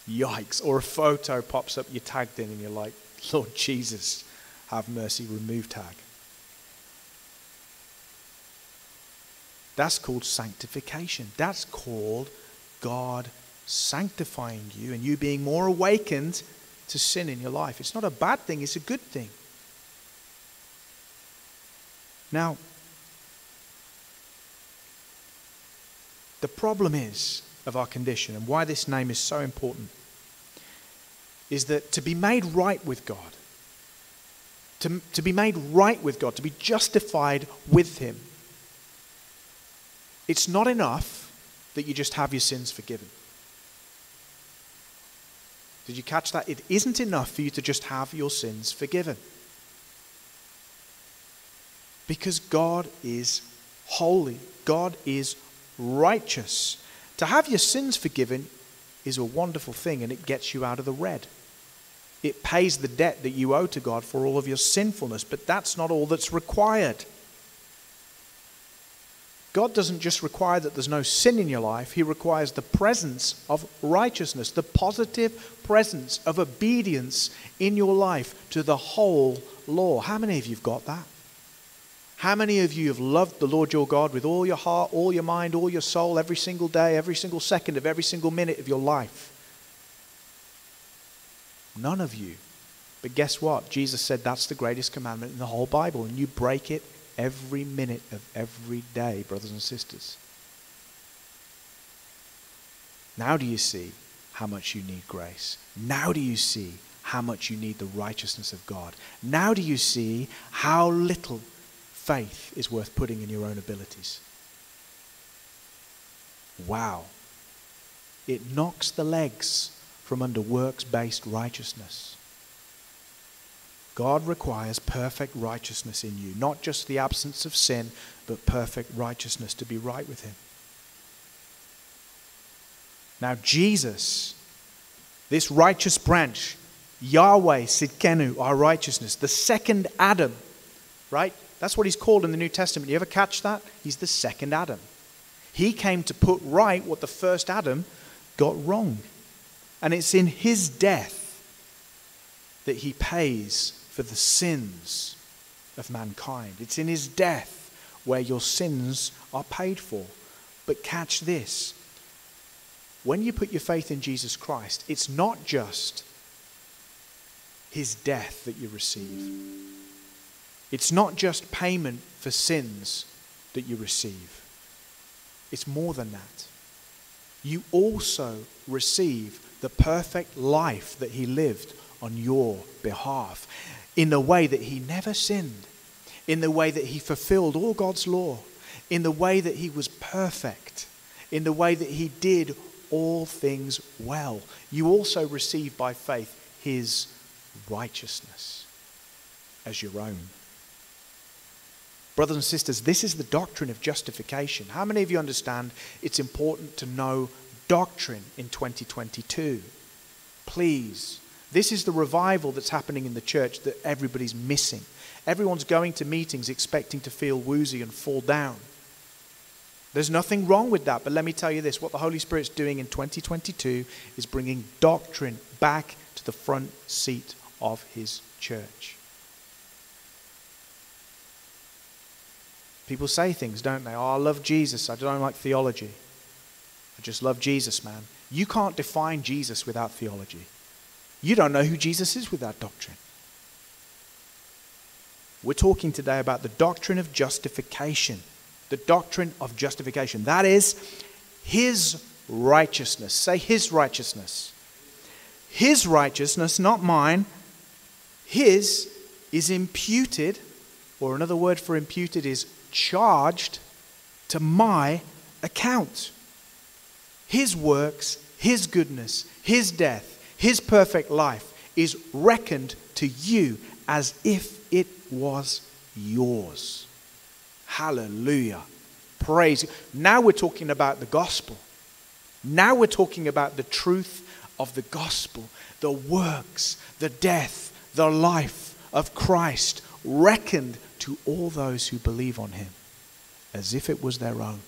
yikes? 0.09 0.65
Or 0.65 0.79
a 0.79 0.81
photo 0.81 1.43
pops 1.43 1.77
up 1.77 1.85
you 1.91 1.99
tagged 1.99 2.39
in 2.39 2.49
and 2.49 2.59
you're 2.59 2.71
like, 2.71 2.93
Lord 3.31 3.53
Jesus, 3.53 4.25
have 4.69 4.89
mercy, 4.89 5.27
remove 5.27 5.69
tag. 5.69 5.93
That's 9.75 9.99
called 9.99 10.25
sanctification. 10.25 11.27
That's 11.37 11.65
called 11.65 12.31
God 12.81 13.29
sanctifying 13.67 14.71
you 14.75 14.91
and 14.91 15.03
you 15.03 15.17
being 15.17 15.43
more 15.43 15.67
awakened 15.67 16.41
to 16.87 16.97
sin 16.97 17.29
in 17.29 17.41
your 17.41 17.51
life. 17.51 17.79
It's 17.79 17.93
not 17.93 18.03
a 18.03 18.09
bad 18.09 18.39
thing, 18.39 18.63
it's 18.63 18.75
a 18.75 18.79
good 18.79 19.01
thing. 19.01 19.29
Now, 22.31 22.57
the 26.41 26.47
problem 26.47 26.95
is 26.95 27.41
of 27.65 27.75
our 27.75 27.85
condition 27.85 28.35
and 28.35 28.47
why 28.47 28.65
this 28.65 28.87
name 28.87 29.11
is 29.11 29.19
so 29.19 29.39
important 29.39 29.89
is 31.49 31.65
that 31.65 31.91
to 31.91 32.01
be 32.01 32.15
made 32.15 32.45
right 32.45 32.83
with 32.85 33.05
God, 33.05 33.17
to, 34.79 35.01
to 35.13 35.21
be 35.21 35.31
made 35.31 35.57
right 35.57 36.01
with 36.01 36.19
God, 36.19 36.35
to 36.37 36.41
be 36.41 36.53
justified 36.57 37.45
with 37.69 37.99
Him, 37.99 38.19
it's 40.27 40.47
not 40.47 40.67
enough 40.67 41.31
that 41.75 41.83
you 41.83 41.93
just 41.93 42.13
have 42.13 42.33
your 42.33 42.39
sins 42.39 42.71
forgiven. 42.71 43.09
Did 45.87 45.97
you 45.97 46.03
catch 46.03 46.31
that? 46.31 46.47
It 46.47 46.63
isn't 46.69 46.99
enough 46.99 47.31
for 47.31 47.41
you 47.41 47.49
to 47.51 47.61
just 47.61 47.85
have 47.85 48.13
your 48.13 48.29
sins 48.29 48.71
forgiven. 48.71 49.17
Because 52.11 52.41
God 52.41 52.89
is 53.05 53.41
holy, 53.85 54.37
God 54.65 54.97
is 55.05 55.37
righteous. 55.79 56.75
To 57.15 57.25
have 57.25 57.47
your 57.47 57.57
sins 57.57 57.95
forgiven 57.95 58.47
is 59.05 59.17
a 59.17 59.23
wonderful 59.23 59.71
thing 59.71 60.03
and 60.03 60.11
it 60.11 60.25
gets 60.25 60.53
you 60.53 60.65
out 60.65 60.77
of 60.77 60.83
the 60.83 60.91
red. 60.91 61.27
It 62.21 62.43
pays 62.43 62.79
the 62.79 62.89
debt 62.89 63.23
that 63.23 63.29
you 63.29 63.55
owe 63.55 63.65
to 63.67 63.79
God 63.79 64.03
for 64.03 64.25
all 64.25 64.37
of 64.37 64.45
your 64.45 64.57
sinfulness, 64.57 65.23
but 65.23 65.47
that's 65.47 65.77
not 65.77 65.89
all 65.89 66.05
that's 66.05 66.33
required. 66.33 67.05
God 69.53 69.73
doesn't 69.73 70.01
just 70.01 70.21
require 70.21 70.59
that 70.59 70.73
there's 70.73 70.89
no 70.89 71.03
sin 71.03 71.39
in 71.39 71.47
your 71.47 71.61
life, 71.61 71.93
He 71.93 72.03
requires 72.03 72.51
the 72.51 72.61
presence 72.61 73.41
of 73.49 73.69
righteousness, 73.81 74.51
the 74.51 74.63
positive 74.63 75.61
presence 75.63 76.19
of 76.25 76.39
obedience 76.39 77.33
in 77.57 77.77
your 77.77 77.95
life 77.95 78.35
to 78.49 78.63
the 78.63 78.75
whole 78.75 79.41
law. 79.65 80.01
How 80.01 80.17
many 80.17 80.37
of 80.39 80.45
you 80.45 80.55
have 80.55 80.63
got 80.63 80.85
that? 80.87 81.05
How 82.21 82.35
many 82.35 82.59
of 82.59 82.71
you 82.71 82.89
have 82.89 82.99
loved 82.99 83.39
the 83.39 83.47
Lord 83.47 83.73
your 83.73 83.87
God 83.87 84.13
with 84.13 84.25
all 84.25 84.45
your 84.45 84.55
heart, 84.55 84.93
all 84.93 85.11
your 85.11 85.23
mind, 85.23 85.55
all 85.55 85.71
your 85.71 85.81
soul, 85.81 86.19
every 86.19 86.35
single 86.35 86.67
day, 86.67 86.95
every 86.95 87.15
single 87.15 87.39
second 87.39 87.77
of 87.77 87.87
every 87.87 88.03
single 88.03 88.29
minute 88.29 88.59
of 88.59 88.67
your 88.67 88.77
life? 88.77 89.31
None 91.75 91.99
of 91.99 92.13
you. 92.13 92.35
But 93.01 93.15
guess 93.15 93.41
what? 93.41 93.71
Jesus 93.71 94.01
said 94.01 94.23
that's 94.23 94.45
the 94.45 94.53
greatest 94.53 94.93
commandment 94.93 95.31
in 95.31 95.39
the 95.39 95.47
whole 95.47 95.65
Bible, 95.65 96.05
and 96.05 96.15
you 96.15 96.27
break 96.27 96.69
it 96.69 96.83
every 97.17 97.63
minute 97.63 98.03
of 98.11 98.23
every 98.35 98.83
day, 98.93 99.25
brothers 99.27 99.49
and 99.49 99.59
sisters. 99.59 100.15
Now 103.17 103.35
do 103.35 103.47
you 103.47 103.57
see 103.57 103.93
how 104.33 104.45
much 104.45 104.75
you 104.75 104.83
need 104.83 105.07
grace? 105.07 105.57
Now 105.75 106.13
do 106.13 106.19
you 106.19 106.37
see 106.37 106.73
how 107.01 107.23
much 107.23 107.49
you 107.49 107.57
need 107.57 107.79
the 107.79 107.85
righteousness 107.85 108.53
of 108.53 108.63
God? 108.67 108.93
Now 109.23 109.55
do 109.55 109.63
you 109.63 109.77
see 109.77 110.27
how 110.51 110.87
little 110.91 111.41
faith 112.01 112.51
is 112.57 112.71
worth 112.71 112.95
putting 112.95 113.21
in 113.21 113.29
your 113.29 113.45
own 113.45 113.57
abilities? 113.57 114.19
Wow. 116.67 117.05
It 118.27 118.55
knocks 118.55 118.91
the 118.91 119.03
legs 119.03 119.71
from 120.03 120.21
under 120.21 120.41
works 120.41 120.83
based 120.83 121.25
righteousness. 121.25 122.15
God 123.93 124.25
requires 124.25 124.79
perfect 124.79 125.35
righteousness 125.35 126.03
in 126.03 126.17
you, 126.17 126.33
not 126.37 126.61
just 126.61 126.87
the 126.87 126.97
absence 126.97 127.45
of 127.45 127.55
sin, 127.55 127.91
but 128.25 128.45
perfect 128.45 128.91
righteousness 128.95 129.53
to 129.55 129.65
be 129.65 129.77
right 129.77 130.07
with 130.07 130.23
Him. 130.23 130.35
Now, 133.19 133.35
Jesus, 133.35 134.33
this 135.29 135.51
righteous 135.51 135.97
branch, 135.97 136.57
Yahweh 136.99 137.63
Sidkenu, 137.63 138.39
our 138.39 138.55
righteousness, 138.55 139.15
the 139.15 139.27
second 139.27 139.87
Adam, 139.99 140.35
right? 141.11 141.33
That's 141.61 141.77
what 141.77 141.85
he's 141.85 141.95
called 141.95 142.25
in 142.25 142.31
the 142.31 142.37
New 142.37 142.49
Testament. 142.49 142.89
You 142.89 142.95
ever 142.95 143.05
catch 143.05 143.43
that? 143.43 143.61
He's 143.83 143.97
the 143.97 144.07
second 144.07 144.51
Adam. 144.51 144.79
He 145.53 145.73
came 145.73 146.01
to 146.03 146.13
put 146.13 146.41
right 146.43 146.83
what 146.83 147.01
the 147.01 147.07
first 147.07 147.51
Adam 147.51 147.85
got 148.35 148.55
wrong. 148.65 148.97
And 149.79 149.93
it's 149.93 150.15
in 150.15 150.25
his 150.25 150.67
death 150.67 151.19
that 152.65 152.77
he 152.77 152.93
pays 152.93 153.79
for 153.91 154.01
the 154.01 154.15
sins 154.15 155.15
of 155.77 155.91
mankind. 155.91 156.55
It's 156.59 156.79
in 156.79 156.87
his 156.87 157.07
death 157.07 157.71
where 158.05 158.19
your 158.19 158.41
sins 158.41 159.11
are 159.31 159.43
paid 159.43 159.79
for. 159.79 160.07
But 160.65 160.81
catch 160.81 161.19
this 161.19 161.75
when 163.03 163.21
you 163.21 163.33
put 163.33 163.51
your 163.51 163.59
faith 163.59 163.91
in 163.91 164.01
Jesus 164.01 164.35
Christ, 164.35 164.83
it's 164.87 165.07
not 165.07 165.43
just 165.45 166.03
his 167.69 167.95
death 167.95 168.45
that 168.45 168.57
you 168.57 168.67
receive, 168.69 169.70
it's 170.71 170.91
not 170.91 171.15
just 171.15 171.51
payment 171.51 172.01
for 172.19 172.31
sins 172.31 173.05
that 173.53 173.61
you 173.61 173.75
receive, 173.75 174.41
it's 175.51 175.67
more 175.67 175.93
than 175.93 176.11
that. 176.11 176.47
You 177.43 177.63
also 177.71 178.39
receive 178.67 179.39
the 179.61 179.69
perfect 179.69 180.37
life 180.37 180.97
that 180.99 181.11
he 181.11 181.25
lived 181.25 181.73
on 182.01 182.17
your 182.17 182.57
behalf 182.83 183.47
in 183.95 184.09
the 184.09 184.19
way 184.19 184.47
that 184.47 184.61
he 184.61 184.79
never 184.79 185.13
sinned, 185.13 185.67
in 186.27 186.39
the 186.39 186.51
way 186.51 186.71
that 186.71 186.85
he 186.85 186.99
fulfilled 186.99 187.55
all 187.55 187.73
God's 187.73 188.07
law, 188.07 188.39
in 188.89 189.03
the 189.03 189.11
way 189.11 189.41
that 189.41 189.55
he 189.55 189.69
was 189.69 189.87
perfect, 189.87 190.87
in 191.31 191.43
the 191.43 191.53
way 191.53 191.75
that 191.75 191.89
he 191.89 192.09
did 192.19 192.55
all 192.89 193.25
things 193.25 193.81
well. 193.99 194.41
You 194.71 194.87
also 194.87 195.27
receive 195.27 195.77
by 195.77 195.93
faith 195.93 196.37
his 196.61 197.07
righteousness 197.69 198.65
as 199.65 199.81
your 199.81 199.99
own. 199.99 200.29
Brothers 202.15 202.35
and 202.35 202.43
sisters, 202.43 202.81
this 202.81 203.03
is 203.03 203.15
the 203.15 203.23
doctrine 203.23 203.69
of 203.69 203.81
justification. 203.81 204.67
How 204.69 204.85
many 204.85 205.01
of 205.01 205.11
you 205.11 205.17
understand 205.17 205.71
it's 206.01 206.19
important 206.19 206.77
to 206.77 206.85
know 206.85 207.29
doctrine 207.67 208.23
in 208.37 208.49
2022? 208.49 209.63
Please 210.45 211.21
this 211.51 211.71
is 211.71 211.83
the 211.83 211.91
revival 211.91 212.51
that's 212.51 212.69
happening 212.69 213.05
in 213.05 213.13
the 213.13 213.21
church 213.21 213.61
that 213.61 213.77
everybody's 213.83 214.33
missing. 214.33 214.81
Everyone's 215.27 215.65
going 215.65 215.93
to 215.93 216.05
meetings 216.05 216.49
expecting 216.49 217.01
to 217.01 217.09
feel 217.09 217.37
woozy 217.37 217.81
and 217.81 217.93
fall 217.93 218.21
down. 218.21 218.55
There's 219.93 220.09
nothing 220.09 220.47
wrong 220.47 220.69
with 220.69 220.85
that, 220.85 221.03
but 221.03 221.11
let 221.11 221.25
me 221.25 221.33
tell 221.33 221.51
you 221.51 221.61
this 221.61 221.81
what 221.81 221.91
the 221.91 221.97
Holy 221.97 222.19
Spirit's 222.19 222.47
doing 222.47 222.79
in 222.79 222.87
2022 222.87 223.83
is 224.15 224.25
bringing 224.25 224.63
doctrine 224.79 225.39
back 225.59 225.95
to 226.15 226.25
the 226.25 226.31
front 226.31 226.71
seat 226.89 227.35
of 227.61 227.83
His 227.93 228.21
church. 228.39 228.95
People 232.91 233.07
say 233.07 233.31
things, 233.31 233.61
don't 233.61 233.85
they? 233.85 233.95
Oh, 233.95 234.15
I 234.15 234.15
love 234.17 234.43
Jesus. 234.43 234.89
I 234.89 234.97
don't 234.97 235.21
like 235.21 235.35
theology. 235.35 235.91
I 236.99 237.01
just 237.01 237.23
love 237.23 237.39
Jesus, 237.39 237.85
man. 237.85 238.03
You 238.29 238.45
can't 238.45 238.75
define 238.75 239.21
Jesus 239.21 239.65
without 239.65 239.91
theology. 239.91 240.41
You 241.21 241.37
don't 241.37 241.53
know 241.53 241.63
who 241.63 241.77
Jesus 241.77 242.17
is 242.17 242.33
without 242.33 242.59
doctrine. 242.59 242.97
We're 245.41 245.53
talking 245.53 245.93
today 245.93 246.19
about 246.19 246.43
the 246.43 246.49
doctrine 246.49 246.97
of 246.97 247.13
justification. 247.13 248.23
The 248.67 248.75
doctrine 248.75 249.33
of 249.39 249.55
justification. 249.55 250.25
That 250.25 250.43
is 250.43 250.75
His 251.45 252.03
righteousness. 252.27 253.13
Say 253.13 253.37
His 253.37 253.71
righteousness. 253.71 254.51
His 255.49 255.87
righteousness, 255.87 256.59
not 256.59 256.83
mine. 256.83 257.25
His 258.25 258.91
is 259.31 259.49
imputed, 259.49 260.39
or 260.99 261.15
another 261.15 261.37
word 261.37 261.57
for 261.57 261.77
imputed 261.77 262.25
is 262.25 262.45
charged 262.71 263.59
to 264.29 264.39
my 264.39 265.01
account. 265.43 266.11
His 267.27 267.55
works, 267.55 268.17
His 268.37 268.67
goodness, 268.67 269.25
His 269.43 269.71
death, 269.71 270.11
his 270.41 270.59
perfect 270.59 271.11
life, 271.11 271.53
is 271.75 271.95
reckoned 272.13 272.73
to 272.95 273.05
you 273.05 273.59
as 273.87 274.15
if 274.23 274.59
it 274.73 274.87
was 275.11 275.61
yours. 275.95 276.87
Hallelujah. 277.67 278.63
Praise. 279.19 279.67
Now 279.93 280.19
we're 280.19 280.31
talking 280.31 280.71
about 280.71 280.99
the 280.99 281.05
gospel. 281.05 281.57
Now 282.43 282.73
we're 282.73 282.87
talking 282.87 283.27
about 283.27 283.55
the 283.55 283.61
truth 283.61 284.27
of 284.59 284.73
the 284.73 284.81
gospel, 284.81 285.47
the 285.79 285.91
works, 285.91 286.77
the 286.97 287.09
death, 287.09 287.71
the 287.93 288.09
life 288.09 288.75
of 288.91 289.13
Christ 289.13 289.83
reckoned 290.03 290.79
to 291.01 291.17
all 291.25 291.49
those 291.49 291.89
who 291.89 291.97
believe 291.97 292.39
on 292.39 292.51
him 292.53 292.69
as 293.53 293.73
if 293.73 293.89
it 293.89 294.01
was 294.01 294.19
their 294.19 294.41
own. 294.41 294.59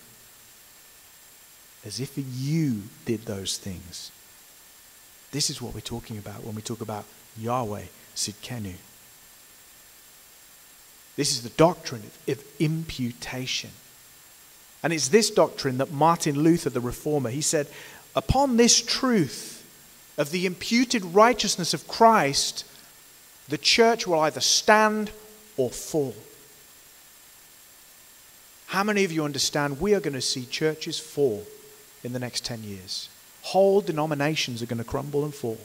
As 1.85 1.99
if 1.99 2.13
you 2.15 2.83
did 3.05 3.25
those 3.25 3.57
things. 3.57 4.11
This 5.31 5.49
is 5.49 5.61
what 5.61 5.73
we're 5.73 5.81
talking 5.81 6.17
about 6.17 6.43
when 6.43 6.55
we 6.55 6.61
talk 6.61 6.81
about 6.81 7.05
Yahweh 7.37 7.85
Sidkenu. 8.15 8.75
This 11.15 11.31
is 11.31 11.43
the 11.43 11.49
doctrine 11.49 12.03
of 12.27 12.43
imputation. 12.59 13.69
And 14.81 14.91
it's 14.91 15.09
this 15.09 15.29
doctrine 15.29 15.77
that 15.77 15.91
Martin 15.91 16.39
Luther, 16.39 16.69
the 16.69 16.81
reformer, 16.81 17.29
he 17.29 17.41
said, 17.41 17.67
upon 18.15 18.57
this 18.57 18.81
truth 18.81 19.65
of 20.17 20.31
the 20.31 20.45
imputed 20.45 21.03
righteousness 21.05 21.73
of 21.73 21.87
Christ, 21.87 22.65
the 23.47 23.57
church 23.57 24.07
will 24.07 24.19
either 24.21 24.41
stand 24.41 25.11
or 25.57 25.69
fall. 25.69 26.15
How 28.67 28.83
many 28.83 29.03
of 29.03 29.11
you 29.11 29.23
understand 29.23 29.79
we 29.79 29.93
are 29.93 29.99
going 29.99 30.13
to 30.13 30.21
see 30.21 30.45
churches 30.45 30.99
fall 30.99 31.45
in 32.03 32.13
the 32.13 32.19
next 32.19 32.43
10 32.43 32.63
years? 32.63 33.09
Whole 33.43 33.81
denominations 33.81 34.63
are 34.63 34.65
going 34.65 34.79
to 34.79 34.83
crumble 34.83 35.23
and 35.23 35.33
fall 35.33 35.59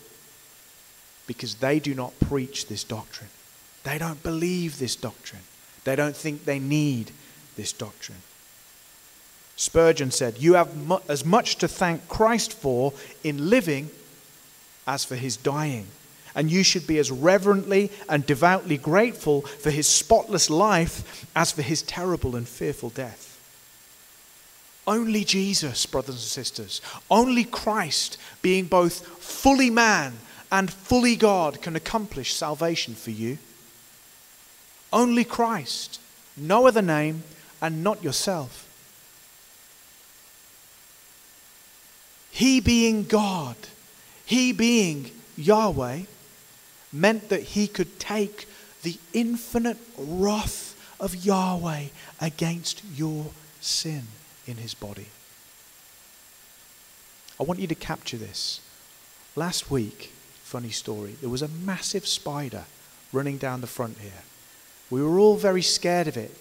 because 1.26 1.56
they 1.56 1.78
do 1.78 1.94
not 1.94 2.18
preach 2.20 2.66
this 2.66 2.84
doctrine. 2.84 3.30
They 3.84 3.98
don't 3.98 4.22
believe 4.22 4.78
this 4.78 4.96
doctrine. 4.96 5.42
They 5.84 5.96
don't 5.96 6.16
think 6.16 6.44
they 6.44 6.58
need 6.58 7.12
this 7.56 7.72
doctrine. 7.72 8.18
Spurgeon 9.56 10.10
said, 10.10 10.38
You 10.38 10.54
have 10.54 10.76
mu- 10.76 10.98
as 11.08 11.24
much 11.24 11.56
to 11.56 11.68
thank 11.68 12.08
Christ 12.08 12.52
for 12.52 12.92
in 13.24 13.50
living 13.50 13.90
as 14.86 15.04
for 15.04 15.16
his 15.16 15.36
dying. 15.36 15.86
And 16.38 16.52
you 16.52 16.62
should 16.62 16.86
be 16.86 16.98
as 16.98 17.10
reverently 17.10 17.90
and 18.08 18.24
devoutly 18.24 18.76
grateful 18.76 19.40
for 19.40 19.72
his 19.72 19.88
spotless 19.88 20.48
life 20.48 21.26
as 21.34 21.50
for 21.50 21.62
his 21.62 21.82
terrible 21.82 22.36
and 22.36 22.46
fearful 22.46 22.90
death. 22.90 23.24
Only 24.86 25.24
Jesus, 25.24 25.84
brothers 25.84 26.14
and 26.14 26.20
sisters, 26.20 26.80
only 27.10 27.42
Christ, 27.42 28.18
being 28.40 28.66
both 28.66 29.04
fully 29.18 29.68
man 29.68 30.12
and 30.52 30.72
fully 30.72 31.16
God, 31.16 31.60
can 31.60 31.74
accomplish 31.74 32.32
salvation 32.32 32.94
for 32.94 33.10
you. 33.10 33.38
Only 34.92 35.24
Christ, 35.24 36.00
no 36.36 36.68
other 36.68 36.82
name, 36.82 37.24
and 37.60 37.82
not 37.82 38.04
yourself. 38.04 38.64
He 42.30 42.60
being 42.60 43.02
God, 43.02 43.56
He 44.24 44.52
being 44.52 45.10
Yahweh, 45.36 46.02
meant 46.92 47.28
that 47.28 47.42
He 47.42 47.66
could 47.66 47.98
take 47.98 48.48
the 48.82 48.98
infinite 49.12 49.78
wrath 49.96 50.74
of 51.00 51.24
Yahweh 51.24 51.86
against 52.20 52.82
your 52.94 53.26
sin 53.60 54.04
in 54.46 54.56
His 54.56 54.74
body. 54.74 55.06
I 57.38 57.44
want 57.44 57.60
you 57.60 57.66
to 57.66 57.74
capture 57.74 58.16
this. 58.16 58.60
Last 59.36 59.70
week, 59.70 60.12
funny 60.42 60.70
story, 60.70 61.16
there 61.20 61.30
was 61.30 61.42
a 61.42 61.48
massive 61.48 62.06
spider 62.06 62.64
running 63.12 63.38
down 63.38 63.60
the 63.60 63.66
front 63.66 63.98
here. 63.98 64.24
We 64.90 65.02
were 65.02 65.18
all 65.18 65.36
very 65.36 65.62
scared 65.62 66.08
of 66.08 66.16
it 66.16 66.34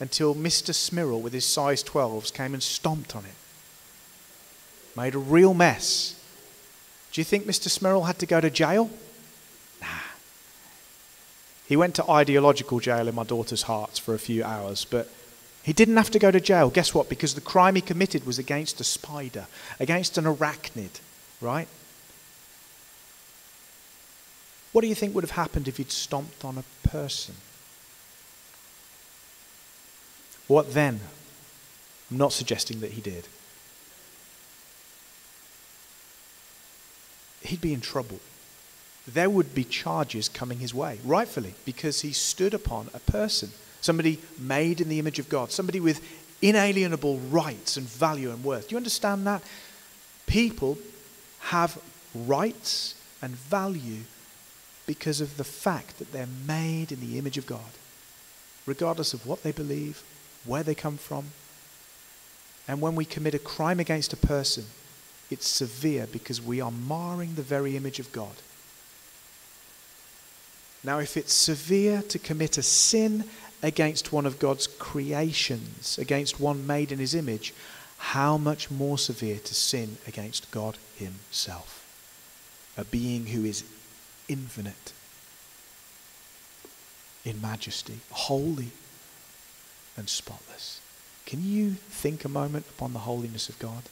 until 0.00 0.34
Mr. 0.34 0.74
Smirrel 0.74 1.20
with 1.20 1.32
his 1.32 1.44
size 1.44 1.84
12s 1.84 2.32
came 2.32 2.54
and 2.54 2.62
stomped 2.62 3.14
on 3.14 3.24
it 3.24 3.34
made 4.96 5.14
a 5.14 5.18
real 5.18 5.54
mess. 5.54 6.18
Do 7.12 7.20
you 7.20 7.24
think 7.24 7.44
Mr. 7.44 7.68
Smirrel 7.68 8.06
had 8.06 8.18
to 8.20 8.26
go 8.26 8.40
to 8.40 8.50
jail? 8.50 8.90
He 11.72 11.76
went 11.76 11.94
to 11.94 12.10
ideological 12.10 12.80
jail 12.80 13.08
in 13.08 13.14
my 13.14 13.24
daughter's 13.24 13.62
heart 13.62 13.98
for 13.98 14.12
a 14.12 14.18
few 14.18 14.44
hours, 14.44 14.84
but 14.84 15.08
he 15.62 15.72
didn't 15.72 15.96
have 15.96 16.10
to 16.10 16.18
go 16.18 16.30
to 16.30 16.38
jail. 16.38 16.68
Guess 16.68 16.92
what? 16.92 17.08
Because 17.08 17.32
the 17.32 17.40
crime 17.40 17.76
he 17.76 17.80
committed 17.80 18.26
was 18.26 18.38
against 18.38 18.78
a 18.82 18.84
spider, 18.84 19.46
against 19.80 20.18
an 20.18 20.24
arachnid, 20.24 21.00
right? 21.40 21.68
What 24.72 24.82
do 24.82 24.86
you 24.86 24.94
think 24.94 25.14
would 25.14 25.24
have 25.24 25.30
happened 25.30 25.66
if 25.66 25.78
he'd 25.78 25.90
stomped 25.90 26.44
on 26.44 26.58
a 26.58 26.86
person? 26.86 27.36
What 30.46 30.74
then? 30.74 31.00
I'm 32.10 32.18
not 32.18 32.34
suggesting 32.34 32.80
that 32.80 32.90
he 32.90 33.00
did. 33.00 33.28
he'd 37.40 37.62
be 37.62 37.72
in 37.72 37.80
trouble. 37.80 38.20
There 39.06 39.30
would 39.30 39.54
be 39.54 39.64
charges 39.64 40.28
coming 40.28 40.58
his 40.58 40.72
way, 40.74 40.98
rightfully, 41.04 41.54
because 41.64 42.02
he 42.02 42.12
stood 42.12 42.54
upon 42.54 42.88
a 42.94 43.00
person, 43.00 43.50
somebody 43.80 44.20
made 44.38 44.80
in 44.80 44.88
the 44.88 44.98
image 44.98 45.18
of 45.18 45.28
God, 45.28 45.50
somebody 45.50 45.80
with 45.80 46.00
inalienable 46.40 47.18
rights 47.18 47.76
and 47.76 47.86
value 47.86 48.30
and 48.30 48.44
worth. 48.44 48.68
Do 48.68 48.74
you 48.74 48.76
understand 48.76 49.26
that? 49.26 49.42
People 50.26 50.78
have 51.40 51.80
rights 52.14 52.94
and 53.20 53.32
value 53.34 54.02
because 54.86 55.20
of 55.20 55.36
the 55.36 55.44
fact 55.44 55.98
that 55.98 56.12
they're 56.12 56.26
made 56.26 56.92
in 56.92 57.00
the 57.00 57.18
image 57.18 57.38
of 57.38 57.46
God, 57.46 57.60
regardless 58.66 59.14
of 59.14 59.26
what 59.26 59.42
they 59.42 59.52
believe, 59.52 60.02
where 60.44 60.62
they 60.62 60.74
come 60.74 60.96
from. 60.96 61.26
And 62.68 62.80
when 62.80 62.94
we 62.94 63.04
commit 63.04 63.34
a 63.34 63.38
crime 63.38 63.80
against 63.80 64.12
a 64.12 64.16
person, 64.16 64.64
it's 65.30 65.46
severe 65.46 66.06
because 66.10 66.40
we 66.42 66.60
are 66.60 66.70
marring 66.70 67.34
the 67.34 67.42
very 67.42 67.76
image 67.76 67.98
of 67.98 68.12
God. 68.12 68.34
Now, 70.84 70.98
if 70.98 71.16
it's 71.16 71.32
severe 71.32 72.02
to 72.08 72.18
commit 72.18 72.58
a 72.58 72.62
sin 72.62 73.24
against 73.62 74.12
one 74.12 74.26
of 74.26 74.40
God's 74.40 74.66
creations, 74.66 75.96
against 75.98 76.40
one 76.40 76.66
made 76.66 76.90
in 76.90 76.98
his 76.98 77.14
image, 77.14 77.54
how 77.98 78.36
much 78.36 78.70
more 78.70 78.98
severe 78.98 79.38
to 79.38 79.54
sin 79.54 79.98
against 80.08 80.50
God 80.50 80.76
himself, 80.96 81.86
a 82.76 82.84
being 82.84 83.26
who 83.26 83.44
is 83.44 83.62
infinite 84.28 84.92
in 87.24 87.40
majesty, 87.40 88.00
holy 88.10 88.72
and 89.96 90.08
spotless. 90.08 90.80
Can 91.26 91.44
you 91.44 91.72
think 91.72 92.24
a 92.24 92.28
moment 92.28 92.66
upon 92.70 92.92
the 92.92 93.00
holiness 93.00 93.48
of 93.48 93.58
God? 93.60 93.84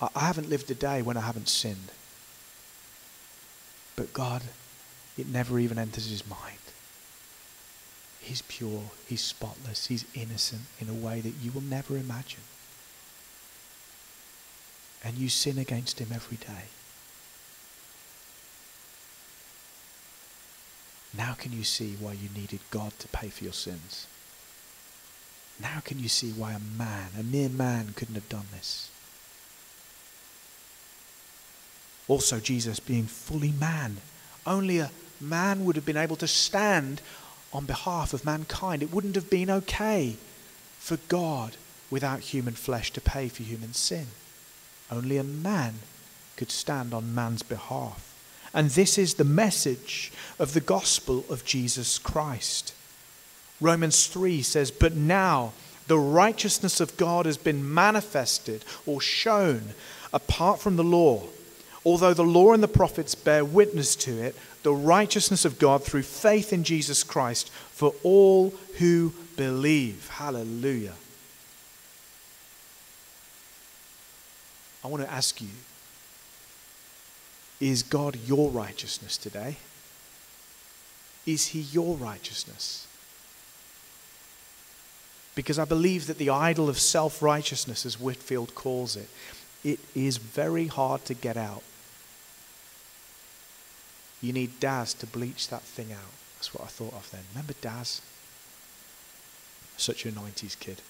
I 0.00 0.26
haven't 0.26 0.50
lived 0.50 0.70
a 0.70 0.74
day 0.74 1.00
when 1.00 1.16
I 1.16 1.20
haven't 1.20 1.48
sinned. 1.48 1.92
But 3.96 4.12
God, 4.12 4.42
it 5.18 5.28
never 5.28 5.58
even 5.58 5.78
enters 5.78 6.08
his 6.08 6.28
mind. 6.28 6.58
He's 8.20 8.42
pure, 8.42 8.82
he's 9.06 9.20
spotless, 9.20 9.86
he's 9.86 10.04
innocent 10.14 10.62
in 10.80 10.88
a 10.88 10.94
way 10.94 11.20
that 11.20 11.34
you 11.42 11.50
will 11.50 11.60
never 11.60 11.96
imagine. 11.96 12.42
And 15.04 15.16
you 15.16 15.28
sin 15.28 15.58
against 15.58 15.98
him 15.98 16.08
every 16.14 16.36
day. 16.36 16.68
Now 21.16 21.34
can 21.34 21.52
you 21.52 21.64
see 21.64 21.96
why 21.98 22.12
you 22.12 22.28
needed 22.34 22.60
God 22.70 22.92
to 23.00 23.08
pay 23.08 23.28
for 23.28 23.44
your 23.44 23.52
sins? 23.52 24.06
Now 25.60 25.80
can 25.84 25.98
you 25.98 26.08
see 26.08 26.30
why 26.30 26.52
a 26.52 26.58
man, 26.58 27.10
a 27.18 27.22
mere 27.24 27.48
man, 27.48 27.92
couldn't 27.94 28.14
have 28.14 28.28
done 28.28 28.46
this? 28.52 28.91
Also, 32.08 32.40
Jesus 32.40 32.80
being 32.80 33.04
fully 33.06 33.52
man. 33.52 33.98
Only 34.46 34.78
a 34.78 34.90
man 35.20 35.64
would 35.64 35.76
have 35.76 35.86
been 35.86 35.96
able 35.96 36.16
to 36.16 36.26
stand 36.26 37.00
on 37.52 37.64
behalf 37.64 38.12
of 38.12 38.24
mankind. 38.24 38.82
It 38.82 38.92
wouldn't 38.92 39.14
have 39.14 39.30
been 39.30 39.50
okay 39.50 40.16
for 40.78 40.96
God 41.08 41.56
without 41.90 42.20
human 42.20 42.54
flesh 42.54 42.90
to 42.92 43.00
pay 43.00 43.28
for 43.28 43.42
human 43.42 43.74
sin. 43.74 44.06
Only 44.90 45.16
a 45.16 45.24
man 45.24 45.74
could 46.36 46.50
stand 46.50 46.92
on 46.92 47.14
man's 47.14 47.42
behalf. 47.42 48.08
And 48.54 48.70
this 48.70 48.98
is 48.98 49.14
the 49.14 49.24
message 49.24 50.12
of 50.38 50.54
the 50.54 50.60
gospel 50.60 51.24
of 51.30 51.44
Jesus 51.44 51.98
Christ. 51.98 52.74
Romans 53.60 54.06
3 54.06 54.42
says, 54.42 54.70
But 54.70 54.94
now 54.94 55.52
the 55.86 55.98
righteousness 55.98 56.80
of 56.80 56.96
God 56.96 57.26
has 57.26 57.36
been 57.36 57.72
manifested 57.72 58.64
or 58.84 59.00
shown 59.00 59.74
apart 60.12 60.60
from 60.60 60.76
the 60.76 60.84
law 60.84 61.24
Although 61.84 62.14
the 62.14 62.22
law 62.22 62.52
and 62.52 62.62
the 62.62 62.68
prophets 62.68 63.14
bear 63.14 63.44
witness 63.44 63.96
to 63.96 64.22
it, 64.22 64.36
the 64.62 64.72
righteousness 64.72 65.44
of 65.44 65.58
God 65.58 65.82
through 65.82 66.02
faith 66.02 66.52
in 66.52 66.62
Jesus 66.62 67.02
Christ 67.02 67.50
for 67.70 67.94
all 68.02 68.54
who 68.78 69.12
believe. 69.36 70.08
Hallelujah. 70.08 70.94
I 74.84 74.88
want 74.88 75.02
to 75.02 75.10
ask 75.10 75.40
you 75.40 75.48
Is 77.60 77.82
God 77.82 78.16
your 78.26 78.50
righteousness 78.50 79.16
today? 79.16 79.56
Is 81.26 81.48
he 81.48 81.60
your 81.60 81.96
righteousness? 81.96 82.86
Because 85.34 85.58
I 85.58 85.64
believe 85.64 86.06
that 86.08 86.18
the 86.18 86.30
idol 86.30 86.68
of 86.68 86.78
self 86.78 87.22
righteousness, 87.22 87.86
as 87.86 87.98
Whitefield 87.98 88.54
calls 88.54 88.96
it, 88.96 89.08
it 89.64 89.80
is 89.94 90.16
very 90.18 90.66
hard 90.66 91.04
to 91.06 91.14
get 91.14 91.36
out. 91.36 91.62
You 94.22 94.32
need 94.32 94.60
Daz 94.60 94.94
to 94.94 95.06
bleach 95.06 95.48
that 95.48 95.62
thing 95.62 95.92
out. 95.92 96.12
That's 96.36 96.54
what 96.54 96.64
I 96.64 96.68
thought 96.68 96.94
of 96.94 97.10
then. 97.10 97.22
Remember 97.32 97.54
Daz? 97.60 98.00
Such 99.76 100.06
a 100.06 100.12
90s 100.12 100.58
kid. 100.58 100.80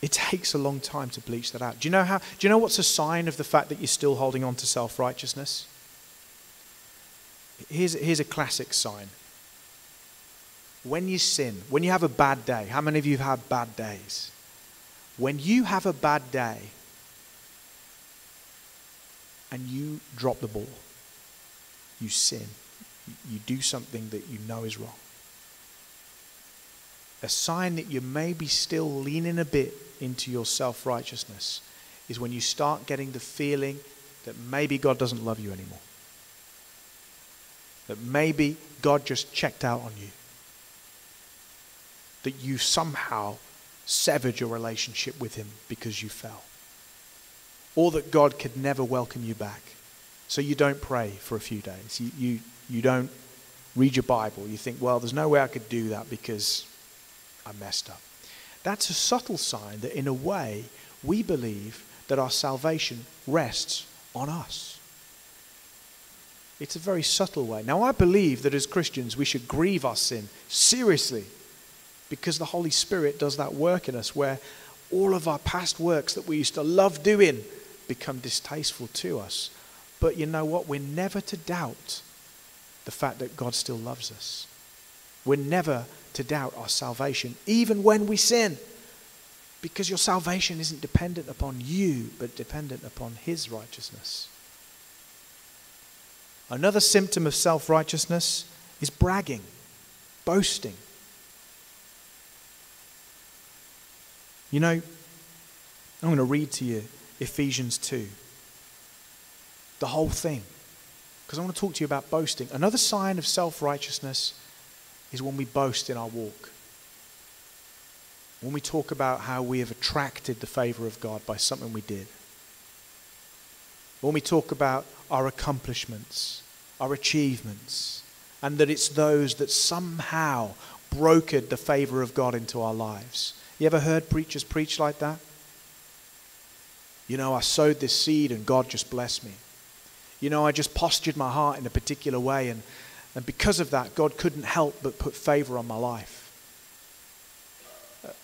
It 0.00 0.12
takes 0.12 0.54
a 0.54 0.58
long 0.58 0.80
time 0.80 1.10
to 1.10 1.20
bleach 1.20 1.52
that 1.52 1.60
out. 1.60 1.80
Do 1.80 1.88
you 1.88 1.92
know 1.92 2.04
how 2.04 2.18
do 2.18 2.24
you 2.40 2.48
know 2.48 2.58
what's 2.58 2.78
a 2.78 2.84
sign 2.84 3.26
of 3.26 3.36
the 3.36 3.44
fact 3.44 3.68
that 3.68 3.78
you're 3.78 3.88
still 3.88 4.14
holding 4.14 4.44
on 4.44 4.54
to 4.56 4.66
self-righteousness? 4.66 5.66
Here's, 7.68 7.94
here's 7.94 8.20
a 8.20 8.24
classic 8.24 8.72
sign. 8.72 9.08
When 10.84 11.08
you 11.08 11.18
sin, 11.18 11.62
when 11.68 11.82
you 11.82 11.90
have 11.90 12.04
a 12.04 12.08
bad 12.08 12.46
day, 12.46 12.66
how 12.66 12.80
many 12.80 13.00
of 13.00 13.06
you 13.06 13.18
have 13.18 13.40
had 13.40 13.48
bad 13.48 13.76
days? 13.76 14.30
When 15.16 15.40
you 15.40 15.64
have 15.64 15.84
a 15.84 15.92
bad 15.92 16.30
day 16.30 16.70
and 19.50 19.62
you 19.66 20.00
drop 20.16 20.40
the 20.40 20.46
ball, 20.46 20.68
you 22.00 22.08
sin, 22.08 22.46
you 23.30 23.38
do 23.46 23.60
something 23.60 24.08
that 24.10 24.28
you 24.28 24.38
know 24.46 24.64
is 24.64 24.78
wrong. 24.78 24.94
A 27.22 27.28
sign 27.28 27.76
that 27.76 27.86
you 27.86 28.00
may 28.00 28.32
be 28.32 28.46
still 28.46 28.88
leaning 28.88 29.38
a 29.38 29.44
bit 29.44 29.74
into 30.00 30.30
your 30.30 30.46
self 30.46 30.86
righteousness 30.86 31.60
is 32.08 32.20
when 32.20 32.32
you 32.32 32.40
start 32.40 32.86
getting 32.86 33.12
the 33.12 33.20
feeling 33.20 33.78
that 34.24 34.36
maybe 34.38 34.78
God 34.78 34.98
doesn't 34.98 35.24
love 35.24 35.40
you 35.40 35.50
anymore. 35.52 35.78
That 37.88 38.00
maybe 38.00 38.56
God 38.82 39.04
just 39.04 39.32
checked 39.32 39.64
out 39.64 39.80
on 39.80 39.92
you. 39.98 40.08
That 42.22 42.36
you 42.36 42.58
somehow 42.58 43.36
severed 43.86 44.38
your 44.38 44.50
relationship 44.50 45.18
with 45.20 45.34
Him 45.34 45.48
because 45.68 46.02
you 46.02 46.08
fell. 46.08 46.42
Or 47.78 47.92
that 47.92 48.10
God 48.10 48.40
could 48.40 48.56
never 48.56 48.82
welcome 48.82 49.22
you 49.22 49.36
back. 49.36 49.62
So 50.26 50.40
you 50.40 50.56
don't 50.56 50.80
pray 50.80 51.10
for 51.20 51.36
a 51.36 51.40
few 51.40 51.60
days. 51.60 52.00
You, 52.00 52.10
you, 52.18 52.40
you 52.68 52.82
don't 52.82 53.08
read 53.76 53.94
your 53.94 54.02
Bible. 54.02 54.48
You 54.48 54.56
think, 54.56 54.78
well, 54.80 54.98
there's 54.98 55.12
no 55.12 55.28
way 55.28 55.40
I 55.40 55.46
could 55.46 55.68
do 55.68 55.90
that 55.90 56.10
because 56.10 56.66
I 57.46 57.52
messed 57.60 57.88
up. 57.88 58.00
That's 58.64 58.90
a 58.90 58.94
subtle 58.94 59.38
sign 59.38 59.78
that, 59.82 59.96
in 59.96 60.08
a 60.08 60.12
way, 60.12 60.64
we 61.04 61.22
believe 61.22 61.84
that 62.08 62.18
our 62.18 62.30
salvation 62.30 63.06
rests 63.28 63.86
on 64.12 64.28
us. 64.28 64.80
It's 66.58 66.74
a 66.74 66.80
very 66.80 67.04
subtle 67.04 67.46
way. 67.46 67.62
Now, 67.62 67.84
I 67.84 67.92
believe 67.92 68.42
that 68.42 68.54
as 68.54 68.66
Christians, 68.66 69.16
we 69.16 69.24
should 69.24 69.46
grieve 69.46 69.84
our 69.84 69.94
sin 69.94 70.30
seriously 70.48 71.26
because 72.10 72.38
the 72.38 72.46
Holy 72.46 72.70
Spirit 72.70 73.20
does 73.20 73.36
that 73.36 73.54
work 73.54 73.88
in 73.88 73.94
us 73.94 74.16
where 74.16 74.40
all 74.90 75.14
of 75.14 75.28
our 75.28 75.38
past 75.38 75.78
works 75.78 76.14
that 76.14 76.26
we 76.26 76.38
used 76.38 76.54
to 76.54 76.62
love 76.62 77.04
doing 77.04 77.44
become 77.88 78.18
distasteful 78.18 78.88
to 78.88 79.18
us. 79.18 79.50
But 80.00 80.16
you 80.16 80.26
know 80.26 80.44
what? 80.44 80.68
We're 80.68 80.78
never 80.80 81.20
to 81.22 81.36
doubt 81.36 82.02
the 82.84 82.90
fact 82.90 83.18
that 83.18 83.36
God 83.36 83.54
still 83.54 83.76
loves 83.76 84.12
us. 84.12 84.46
We're 85.24 85.36
never 85.36 85.86
to 86.12 86.24
doubt 86.24 86.54
our 86.56 86.68
salvation, 86.68 87.34
even 87.46 87.82
when 87.82 88.06
we 88.06 88.16
sin. 88.16 88.58
Because 89.60 89.90
your 89.90 89.98
salvation 89.98 90.60
isn't 90.60 90.80
dependent 90.80 91.28
upon 91.28 91.56
you, 91.60 92.10
but 92.18 92.36
dependent 92.36 92.84
upon 92.84 93.14
His 93.22 93.50
righteousness. 93.50 94.28
Another 96.48 96.80
symptom 96.80 97.26
of 97.26 97.34
self 97.34 97.68
righteousness 97.68 98.44
is 98.80 98.88
bragging, 98.88 99.42
boasting. 100.24 100.74
You 104.50 104.60
know, 104.60 104.80
I'm 106.02 106.08
going 106.08 106.16
to 106.16 106.24
read 106.24 106.52
to 106.52 106.64
you 106.64 106.84
Ephesians 107.20 107.78
2. 107.78 108.06
The 109.80 109.86
whole 109.86 110.08
thing. 110.08 110.42
Because 111.26 111.38
I 111.38 111.42
want 111.42 111.54
to 111.54 111.60
talk 111.60 111.74
to 111.74 111.80
you 111.80 111.86
about 111.86 112.10
boasting. 112.10 112.48
Another 112.52 112.78
sign 112.78 113.18
of 113.18 113.26
self 113.26 113.60
righteousness 113.60 114.34
is 115.12 115.22
when 115.22 115.36
we 115.36 115.44
boast 115.44 115.90
in 115.90 115.96
our 115.96 116.08
walk. 116.08 116.50
When 118.40 118.52
we 118.52 118.60
talk 118.60 118.90
about 118.90 119.20
how 119.20 119.42
we 119.42 119.58
have 119.58 119.70
attracted 119.70 120.40
the 120.40 120.46
favor 120.46 120.86
of 120.86 121.00
God 121.00 121.24
by 121.26 121.36
something 121.36 121.72
we 121.72 121.80
did. 121.82 122.06
When 124.00 124.14
we 124.14 124.20
talk 124.20 124.52
about 124.52 124.86
our 125.10 125.26
accomplishments, 125.26 126.42
our 126.80 126.94
achievements, 126.94 128.02
and 128.42 128.58
that 128.58 128.70
it's 128.70 128.88
those 128.88 129.34
that 129.34 129.50
somehow 129.50 130.50
brokered 130.94 131.48
the 131.48 131.56
favor 131.56 132.00
of 132.00 132.14
God 132.14 132.34
into 132.34 132.62
our 132.62 132.74
lives. 132.74 133.34
You 133.58 133.66
ever 133.66 133.80
heard 133.80 134.08
preachers 134.08 134.44
preach 134.44 134.78
like 134.78 135.00
that? 135.00 135.18
You 137.08 137.16
know, 137.16 137.34
I 137.34 137.40
sowed 137.40 137.80
this 137.80 137.98
seed 137.98 138.30
and 138.30 138.46
God 138.46 138.68
just 138.68 138.90
blessed 138.90 139.24
me. 139.24 139.32
You 140.20 140.30
know, 140.30 140.46
I 140.46 140.52
just 140.52 140.74
postured 140.74 141.16
my 141.16 141.30
heart 141.30 141.58
in 141.58 141.66
a 141.66 141.70
particular 141.70 142.18
way, 142.18 142.48
and, 142.48 142.62
and 143.14 143.24
because 143.24 143.60
of 143.60 143.70
that, 143.70 143.94
God 143.94 144.16
couldn't 144.16 144.42
help 144.42 144.82
but 144.82 144.98
put 144.98 145.14
favor 145.14 145.56
on 145.56 145.66
my 145.66 145.76
life. 145.76 146.24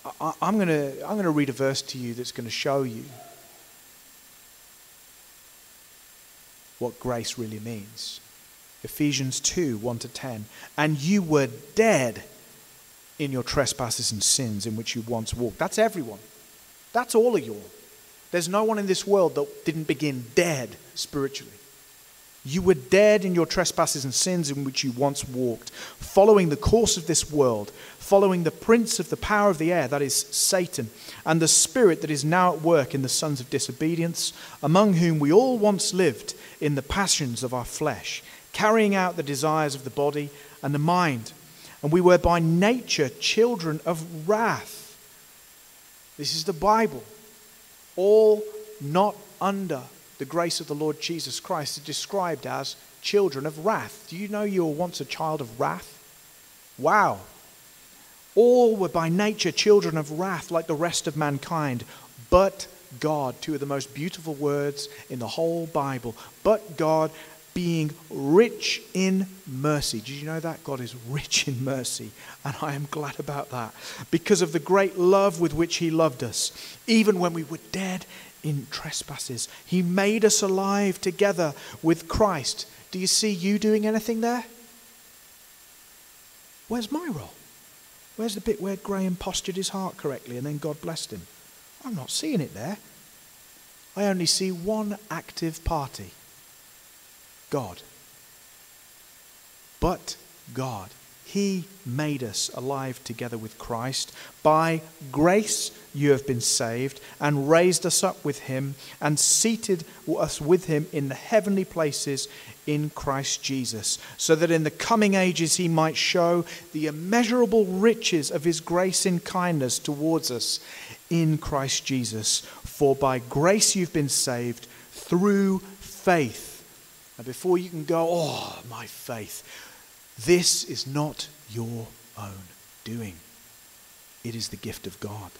Uh, 0.05 0.11
I, 0.21 0.33
I'm 0.43 0.57
going 0.57 0.69
to 0.69 1.03
I'm 1.03 1.15
going 1.15 1.25
to 1.25 1.31
read 1.31 1.49
a 1.49 1.53
verse 1.53 1.83
to 1.83 1.99
you 1.99 2.15
that's 2.15 2.33
going 2.33 2.47
to 2.47 2.51
show 2.51 2.83
you 2.83 3.05
what 6.79 6.99
grace 7.01 7.39
really 7.39 7.61
means. 7.61 8.21
Ephesians 8.83 9.41
2 9.41 9.79
1 9.79 9.99
to 10.01 10.09
10. 10.09 10.45
And 10.77 11.01
you 11.01 11.23
were 11.23 11.49
dead 11.75 12.25
in 13.19 13.33
your 13.33 13.43
trespasses 13.43 14.13
and 14.13 14.23
sins 14.23 14.67
in 14.67 14.77
which 14.77 14.95
you 14.95 15.03
once 15.03 15.33
walked. 15.33 15.59
That's 15.59 15.79
everyone. 15.79 16.19
That's 16.93 17.15
all 17.15 17.37
of 17.37 17.45
you. 17.45 17.61
There's 18.35 18.49
no 18.49 18.65
one 18.65 18.81
in 18.81 18.87
this 18.87 19.07
world 19.07 19.37
that 19.37 19.65
didn't 19.65 19.85
begin 19.85 20.25
dead 20.35 20.71
spiritually. 20.97 21.53
You 22.45 22.63
were 22.63 22.75
dead 22.75 23.25
in 23.25 23.33
your 23.33 23.47
trespasses 23.47 24.03
and 24.03 24.13
sins 24.13 24.51
in 24.51 24.65
which 24.65 24.83
you 24.83 24.91
once 24.91 25.25
walked, 25.25 25.71
following 25.71 26.49
the 26.49 26.57
course 26.57 26.97
of 26.97 27.07
this 27.07 27.31
world, 27.31 27.71
following 28.01 28.43
the 28.43 28.51
prince 28.51 28.99
of 28.99 29.09
the 29.09 29.17
power 29.17 29.51
of 29.51 29.59
the 29.59 29.73
air, 29.73 29.87
that 29.87 30.03
is 30.03 30.17
Satan, 30.17 30.91
and 31.25 31.41
the 31.41 31.47
spirit 31.47 32.01
that 32.01 32.11
is 32.11 32.25
now 32.25 32.55
at 32.55 32.63
work 32.63 32.93
in 32.93 33.03
the 33.03 33.09
sons 33.09 33.39
of 33.39 33.51
disobedience, 33.51 34.33
among 34.65 34.95
whom 34.95 35.21
we 35.21 35.31
all 35.31 35.57
once 35.57 35.95
lived 35.95 36.35
in 36.61 36.75
the 36.75 36.83
passions 36.83 37.45
of 37.45 37.55
our 37.55 37.65
flesh, 37.65 38.21
carrying 38.53 38.97
out 38.97 39.15
the 39.15 39.23
desires 39.23 39.77
of 39.77 39.85
the 39.85 39.91
body 39.91 40.29
and 40.61 40.75
the 40.75 40.81
mind. 40.81 41.31
And 41.85 41.93
we 41.93 42.01
were 42.01 42.19
by 42.19 42.41
nature 42.41 43.11
children 43.11 43.79
of 43.87 44.29
wrath. 44.29 44.99
This 46.19 46.35
is 46.35 46.43
the 46.43 46.53
Bible. 46.53 47.05
All 47.97 48.43
not 48.81 49.17
under 49.41 49.83
the 50.19 50.25
grace 50.25 50.61
of 50.61 50.67
the 50.67 50.75
Lord 50.75 51.01
Jesus 51.01 51.41
Christ 51.41 51.79
is 51.79 51.85
described 51.85 52.47
as 52.47 52.77
children 53.03 53.47
of 53.47 53.65
wrath. 53.65 54.07
Do 54.09 54.17
you 54.17 54.29
know 54.29 54.43
you 54.43 54.65
were 54.65 54.73
once 54.73 55.01
a 55.01 55.05
child 55.05 55.41
of 55.41 55.61
wrath? 55.61 55.91
Wow. 56.79 57.21
All 58.35 58.77
were 58.77 58.89
by 58.89 59.09
nature 59.09 59.53
children 59.53 59.97
of 59.97 60.19
wrath 60.19 60.51
like 60.51 60.67
the 60.67 60.75
rest 60.75 61.07
of 61.07 61.17
mankind, 61.17 61.85
but 62.31 62.67
God, 63.01 63.41
two 63.41 63.55
of 63.55 63.61
the 63.61 63.67
most 63.67 63.95
beautiful 63.95 64.35
words 64.35 64.89
in 65.11 65.19
the 65.19 65.29
whole 65.29 65.67
Bible, 65.67 66.15
but 66.43 66.77
God 66.77 67.11
being 67.55 67.93
rich 68.11 68.83
in 68.93 69.27
mercy. 69.47 70.01
Did 70.01 70.11
you 70.11 70.27
know 70.27 70.41
that? 70.41 70.65
God 70.65 70.81
is 70.81 70.95
rich 71.09 71.49
in 71.49 71.65
mercy, 71.65 72.11
and 72.45 72.55
I 72.61 72.75
am 72.75 72.89
glad 72.91 73.19
about 73.19 73.51
that 73.51 73.73
because 74.11 74.43
of 74.43 74.53
the 74.53 74.59
great 74.59 74.99
love 74.99 75.41
with 75.41 75.55
which 75.55 75.77
He 75.77 75.91
loved 75.91 76.23
us, 76.23 76.53
even 76.87 77.21
when 77.21 77.33
we 77.33 77.45
were 77.45 77.59
dead 77.73 78.05
in 78.43 78.67
trespasses. 78.71 79.49
He 79.65 79.83
made 79.83 80.25
us 80.25 80.43
alive 80.43 81.01
together 81.01 81.55
with 81.83 82.09
Christ. 82.09 82.67
Do 82.91 82.99
you 82.99 83.07
see 83.07 83.31
you 83.31 83.59
doing 83.59 83.87
anything 83.87 84.21
there? 84.21 84.45
Where's 86.69 86.93
my 86.93 87.09
role? 87.13 87.33
Where's 88.17 88.35
the 88.35 88.41
bit 88.41 88.61
where 88.61 88.77
Graham 88.77 89.17
postured 89.17 89.57
his 89.57 89.71
heart 89.71 89.97
correctly 89.97 90.37
and 90.37 90.47
then 90.47 90.59
God 90.59 90.81
blessed 90.81 91.13
him? 91.13 91.23
I'm 91.85 91.95
not 91.95 92.11
seeing 92.11 92.41
it 92.41 92.55
there. 92.55 92.79
I 93.97 94.05
only 94.07 94.27
see 94.27 94.51
one 94.51 94.99
active 95.11 95.63
party 95.65 96.13
God. 97.55 97.83
But 99.79 100.17
God. 100.55 100.91
He 101.25 101.67
made 101.87 102.25
us 102.25 102.51
alive 102.53 103.03
together 103.05 103.39
with 103.39 103.59
Christ. 103.59 104.13
By 104.43 104.81
grace 105.13 105.71
you 105.95 106.11
have 106.11 106.27
been 106.27 106.41
saved, 106.41 107.01
and 107.21 107.49
raised 107.49 107.87
us 107.87 108.03
up 108.03 108.25
with 108.25 108.41
him, 108.41 108.75
and 109.01 109.21
seated 109.21 109.85
us 110.19 110.41
with 110.41 110.65
him 110.65 110.89
in 110.93 111.09
the 111.09 111.15
heavenly 111.15 111.65
places 111.65 112.27
in 112.67 112.91
Christ 112.91 113.41
Jesus, 113.41 114.01
so 114.17 114.35
that 114.35 114.51
in 114.51 114.65
the 114.65 114.71
coming 114.73 115.15
ages 115.15 115.55
he 115.55 115.69
might 115.69 115.97
show 115.97 116.45
the 116.73 116.89
immeasurable 116.89 117.67
riches 117.67 118.33
of 118.33 118.43
his 118.43 118.61
grace 118.61 119.07
and 119.07 119.23
kindness 119.23 119.79
towards 119.79 120.29
us 120.33 120.59
in 121.09 121.39
Christ 121.39 121.87
Jesus. 121.87 122.41
For 122.65 122.97
by 122.97 123.21
grace 123.21 123.77
you've 123.77 123.93
been 123.93 124.09
saved 124.09 124.67
through 124.91 125.61
faith. 125.79 126.54
And 127.17 127.27
before 127.27 127.59
you 127.59 127.71
can 127.71 127.85
go, 127.85 128.09
oh, 128.11 128.63
my 128.69 128.87
faith, 128.87 129.43
this 130.25 130.65
is 130.65 130.87
not 130.87 131.29
your 131.51 131.87
own 132.19 132.49
doing. 132.85 133.15
It 134.25 134.35
is 134.35 134.49
the 134.49 134.57
gift 134.57 134.87
of 134.87 134.99
God, 135.01 135.31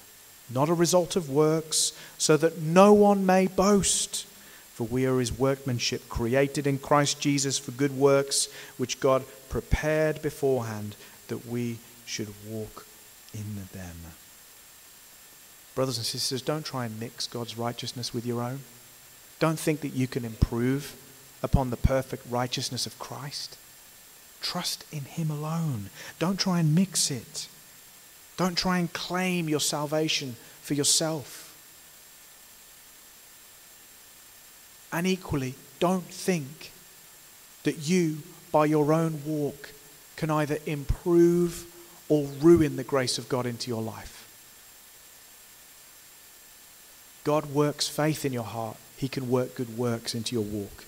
not 0.51 0.69
a 0.69 0.75
result 0.75 1.17
of 1.17 1.31
works, 1.31 1.93
so 2.19 2.37
that 2.37 2.61
no 2.61 2.93
one 2.93 3.27
may 3.27 3.47
boast. 3.47 4.27
For 4.75 4.85
we 4.85 5.07
are 5.07 5.21
his 5.21 5.37
workmanship, 5.39 6.09
created 6.09 6.67
in 6.67 6.79
Christ 6.79 7.21
Jesus 7.21 7.59
for 7.59 7.71
good 7.71 7.97
works, 7.97 8.49
which 8.77 8.99
God 8.99 9.25
prepared 9.49 10.21
beforehand 10.21 10.97
that 11.29 11.47
we 11.47 11.79
should 12.07 12.29
walk 12.49 12.85
in 13.33 13.69
them. 13.73 13.97
Brothers 15.75 15.97
and 15.97 16.07
sisters, 16.07 16.43
don't 16.43 16.65
try 16.65 16.87
and 16.87 17.01
mix 17.01 17.27
God's 17.27 17.57
righteousness 17.57 18.13
with 18.13 18.27
your 18.27 18.43
own. 18.43 18.61
Don't 19.39 19.59
think 19.59 19.81
that 19.81 19.93
you 19.95 20.07
can 20.07 20.25
improve 20.25 20.95
upon 21.45 21.69
the 21.69 21.77
perfect 21.77 22.25
righteousness 22.31 22.87
of 22.87 22.99
Christ. 22.99 23.59
Trust 24.41 24.87
in 24.91 25.03
Him 25.03 25.31
alone. 25.31 25.91
Don't 26.19 26.41
try 26.41 26.59
and 26.59 26.75
mix 26.75 27.11
it. 27.11 27.49
Don't 28.39 28.57
try 28.57 28.79
and 28.79 28.93
claim 28.93 29.49
your 29.49 29.61
salvation 29.61 30.37
for 30.63 30.73
yourself. 30.73 31.55
And 34.91 35.07
equally, 35.07 35.55
don't 35.81 36.05
think 36.05 36.73
that 37.65 37.87
you, 37.87 38.19
by 38.51 38.65
your 38.65 38.93
own 38.93 39.23
walk, 39.27 39.73
can 40.17 40.31
either 40.31 40.59
improve 40.65 41.67
or 42.09 42.27
ruin 42.41 42.77
the 42.77 42.85
grace 42.85 43.19
of 43.19 43.29
God 43.29 43.45
into 43.45 43.69
your 43.69 43.83
life. 43.83 44.21
God 47.25 47.47
works 47.47 47.89
faith 47.89 48.25
in 48.25 48.33
your 48.33 48.45
heart, 48.45 48.77
He 48.97 49.09
can 49.09 49.29
work 49.29 49.55
good 49.55 49.77
works 49.77 50.15
into 50.15 50.35
your 50.35 50.45
walk. 50.45 50.85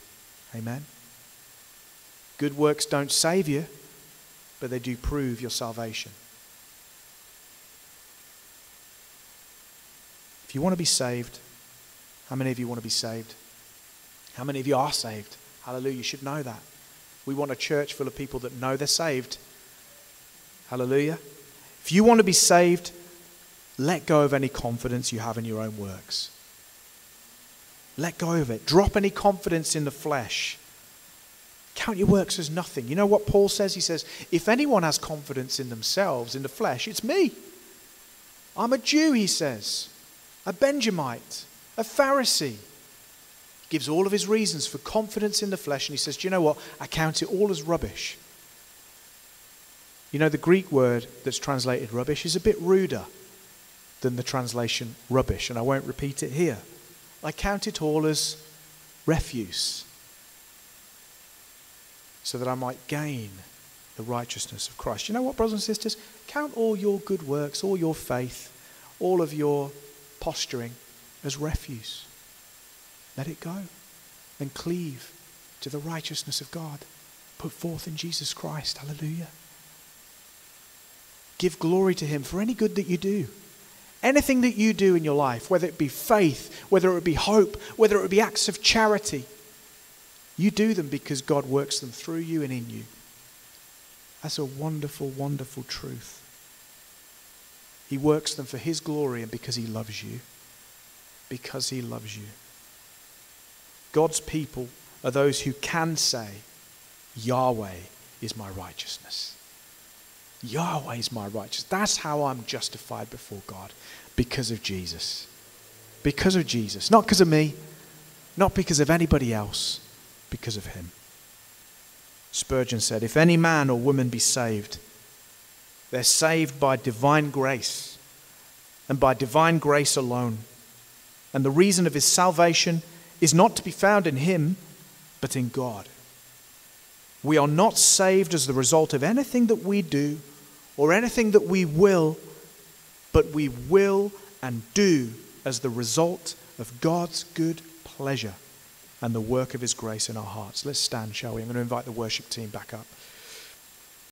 Amen. 0.57 0.85
Good 2.39 2.57
works 2.57 2.87
don't 2.87 3.13
save 3.13 3.47
you, 3.47 3.67
but 4.59 4.71
they 4.71 4.79
do 4.79 4.97
prove 4.97 5.41
your 5.41 5.51
salvation. 5.51 6.13
If 10.49 10.55
you 10.55 10.63
want 10.63 10.73
to 10.73 10.79
be 10.79 10.85
saved, 10.85 11.39
how 12.31 12.37
many 12.37 12.51
of 12.51 12.59
you 12.59 12.67
want 12.67 12.79
to 12.79 12.85
be 12.85 12.89
saved? 12.89 13.35
How 14.35 14.45
many 14.45 14.61
of 14.61 14.67
you 14.67 14.77
are 14.77 14.93
saved? 14.93 15.37
Hallelujah. 15.65 15.97
You 15.97 16.03
should 16.03 16.23
know 16.23 16.43
that. 16.43 16.61
We 17.27 17.35
want 17.35 17.51
a 17.51 17.57
church 17.57 17.95
full 17.95 18.07
of 18.07 18.17
people 18.17 18.39
that 18.41 18.53
know 18.55 18.77
they're 18.77 18.87
saved. 18.87 19.39
Hallelujah. 20.69 21.19
If 21.83 21.93
you 21.93 22.05
want 22.05 22.19
to 22.19 22.25
be 22.25 22.33
saved, 22.33 22.93
let 23.79 24.07
go 24.07 24.23
of 24.23 24.33
any 24.33 24.49
confidence 24.49 25.13
you 25.13 25.19
have 25.19 25.37
in 25.37 25.45
your 25.45 25.61
own 25.61 25.77
works. 25.77 26.31
Let 27.97 28.19
go 28.19 28.33
of 28.33 28.51
it. 28.51 28.67
Drop 28.67 28.97
any 28.97 29.11
confidence 29.11 29.75
in 29.75 29.85
the 29.85 29.91
flesh. 29.91 30.59
Count 31.75 31.99
your 31.99 32.07
works 32.07 32.39
as 32.39 32.51
nothing. 32.51 32.89
You 32.89 32.95
know 32.95 33.07
what 33.07 33.27
Paul 33.27 33.49
says? 33.49 33.75
He 33.75 33.81
says, 33.81 34.05
if 34.33 34.49
anyone 34.49 34.83
has 34.83 34.99
confidence 34.99 35.61
in 35.61 35.69
themselves, 35.69 36.35
in 36.35 36.43
the 36.43 36.49
flesh, 36.49 36.89
it's 36.89 37.05
me. 37.05 37.33
I'm 38.57 38.73
a 38.73 38.79
Jew, 38.79 39.13
he 39.13 39.27
says, 39.27 39.91
a 40.47 40.53
Benjamite, 40.53 41.45
a 41.77 41.83
Pharisee. 41.83 42.57
He 42.57 43.69
gives 43.69 43.89
all 43.89 44.07
of 44.07 44.13
his 44.13 44.27
reasons 44.27 44.67
for 44.67 44.79
confidence 44.79 45.43
in 45.43 45.51
the 45.51 45.59
flesh, 45.59 45.89
and 45.89 45.93
he 45.93 45.99
says, 45.99 46.17
Do 46.17 46.27
you 46.27 46.31
know 46.31 46.41
what? 46.41 46.59
I 46.81 46.87
count 46.87 47.23
it 47.23 47.31
all 47.31 47.51
as 47.51 47.63
rubbish. 47.63 48.17
You 50.13 50.19
know, 50.19 50.31
the 50.31 50.39
Greek 50.39 50.73
word 50.73 51.07
that's 51.25 51.39
translated 51.39 51.93
rubbish 51.93 52.25
is 52.25 52.37
a 52.37 52.41
bit 52.41 52.57
ruder 52.61 53.05
than 54.01 54.17
the 54.17 54.23
translation 54.23 54.95
rubbish, 55.11 55.51
and 55.51 55.59
I 55.59 55.63
won't 55.63 55.85
repeat 55.85 56.23
it 56.23 56.33
here. 56.33 56.59
I 57.27 57.33
count 57.33 57.67
it 57.67 57.83
all 57.83 58.07
as 58.07 58.37
refuse 59.05 59.85
so 62.23 62.39
that 62.39 62.47
I 62.47 62.55
might 62.55 62.87
gain 62.87 63.31
the 63.97 64.05
righteousness 64.05 64.69
of 64.69 64.79
Christ. 64.79 65.09
You 65.09 65.15
know 65.15 65.23
what, 65.23 65.37
brothers 65.37 65.55
and 65.55 65.63
sisters? 65.63 65.97
Count 66.29 66.57
all 66.57 66.77
your 66.77 67.01
good 67.01 67.27
works, 67.27 67.65
all 67.65 67.77
your 67.77 67.97
faith, 67.97 68.53
all 69.01 69.21
of 69.21 69.35
your 69.35 69.73
posturing 70.21 70.73
as 71.25 71.37
refuse. 71.37 72.05
Let 73.17 73.27
it 73.27 73.41
go 73.41 73.63
and 74.39 74.55
cleave 74.55 75.13
to 75.63 75.69
the 75.69 75.79
righteousness 75.79 76.41
of 76.41 76.53
God 76.53 76.81
put 77.39 77.51
forth 77.51 77.89
in 77.89 77.97
Jesus 77.97 78.33
Christ. 78.33 78.79
Hallelujah. 78.79 79.29
Give 81.39 81.59
glory 81.59 81.97
to 81.97 82.07
Him 82.07 82.23
for 82.23 82.41
any 82.41 82.55
good 82.55 82.77
that 82.77 82.87
you 82.87 82.97
do. 82.97 83.27
Anything 84.03 84.43
that 84.43 84.57
you 84.57 84.73
do 84.73 84.95
in 84.95 85.05
your 85.05 85.17
life, 85.17 85.51
whether 85.51 85.67
it 85.67 85.79
be 85.79 85.89
faith, 85.89 86.65
whether 86.69 86.97
it 86.97 87.05
be 87.05 87.15
hope, 87.15 87.61
whether 87.77 88.05
it 88.05 88.11
be 88.11 88.21
acts 88.21 88.49
of 88.49 88.63
charity, 88.63 89.25
you 90.37 90.51
do 90.51 90.75
them 90.75 90.89
because 90.89 91.23
God 91.23 91.47
works 91.47 91.81
them 91.81 91.91
through 91.91 92.19
you 92.19 92.43
and 92.43 92.53
in 92.53 92.69
you. 92.69 92.85
That's 94.23 94.39
a 94.39 94.45
wonderful, 94.45 95.09
wonderful 95.09 95.63
truth. 95.63 96.23
He 97.89 97.97
works 97.97 98.35
them 98.35 98.47
for 98.47 98.59
His 98.59 98.81
glory 98.81 99.23
and 99.23 99.31
because 99.31 99.57
He 99.57 99.67
loves 99.67 100.03
you. 100.03 100.21
Because 101.29 101.71
He 101.71 101.81
loves 101.81 102.17
you. 102.17 102.25
God's 103.93 104.21
people 104.21 104.69
are 105.03 105.11
those 105.11 105.43
who 105.43 105.53
can 105.53 105.97
say, 105.97 106.29
Yahweh 107.15 107.77
is 108.21 108.37
my 108.37 108.51
righteousness. 108.51 109.36
Yahweh 110.43 110.97
is 110.97 111.13
my 111.13 111.27
righteousness. 111.27 111.65
That's 111.69 111.99
how 111.99 112.25
I'm 112.25 112.45
justified 112.47 113.11
before 113.11 113.43
God 113.47 113.73
because 114.15 114.51
of 114.51 114.63
Jesus. 114.63 115.27
Because 116.03 116.37
of 116.37 116.47
Jesus. 116.47 116.91
Not 116.91 117.05
because 117.05 117.21
of 117.21 117.29
me, 117.29 117.55
not 118.37 118.55
because 118.55 118.81
of 118.81 118.91
anybody 118.91 119.33
else, 119.33 119.81
because 120.31 120.57
of 120.57 120.67
Him. 120.67 120.91
Spurgeon 122.33 122.81
said, 122.81 123.03
If 123.03 123.17
any 123.17 123.37
man 123.37 123.71
or 123.71 123.79
woman 123.79 124.09
be 124.09 124.19
saved, 124.19 124.79
they're 125.91 126.03
saved 126.03 126.61
by 126.61 126.77
divine 126.77 127.31
grace 127.31 127.97
and 128.89 129.01
by 129.01 129.15
divine 129.15 129.59
grace 129.59 129.97
alone. 129.97 130.39
And 131.33 131.45
the 131.45 131.51
reason 131.51 131.87
of 131.87 131.95
his 131.95 132.05
salvation 132.05 132.83
is 133.21 133.35
not 133.35 133.57
to 133.57 133.65
be 133.65 133.71
found 133.71 134.07
in 134.07 134.17
him, 134.17 134.57
but 135.21 135.37
in 135.37 135.49
God. 135.49 135.89
We 137.27 137.39
are 137.39 137.49
not 137.49 137.77
saved 137.77 138.35
as 138.35 138.47
the 138.47 138.53
result 138.53 138.95
of 138.95 139.03
anything 139.03 139.47
that 139.47 139.65
we 139.65 139.83
do 139.83 140.21
or 140.77 140.93
anything 140.93 141.33
that 141.33 141.43
we 141.43 141.65
will, 141.65 142.17
but 143.13 143.33
we 143.33 143.49
will 143.49 144.13
and 144.41 144.63
do 144.75 145.11
as 145.45 145.59
the 145.59 145.69
result 145.69 146.37
of 146.61 146.81
God's 146.81 147.25
good 147.35 147.63
pleasure 147.83 148.35
and 149.03 149.13
the 149.13 149.21
work 149.21 149.55
of 149.55 149.61
His 149.61 149.75
grace 149.75 150.09
in 150.09 150.17
our 150.17 150.23
hearts. 150.23 150.65
Let's 150.65 150.79
stand, 150.79 151.17
shall 151.17 151.35
we? 151.35 151.43
I'm 151.43 151.49
going 151.49 151.57
to 151.57 151.63
invite 151.63 151.85
the 151.85 151.91
worship 151.91 152.29
team 152.29 152.49
back 152.51 152.73
up. 152.73 152.87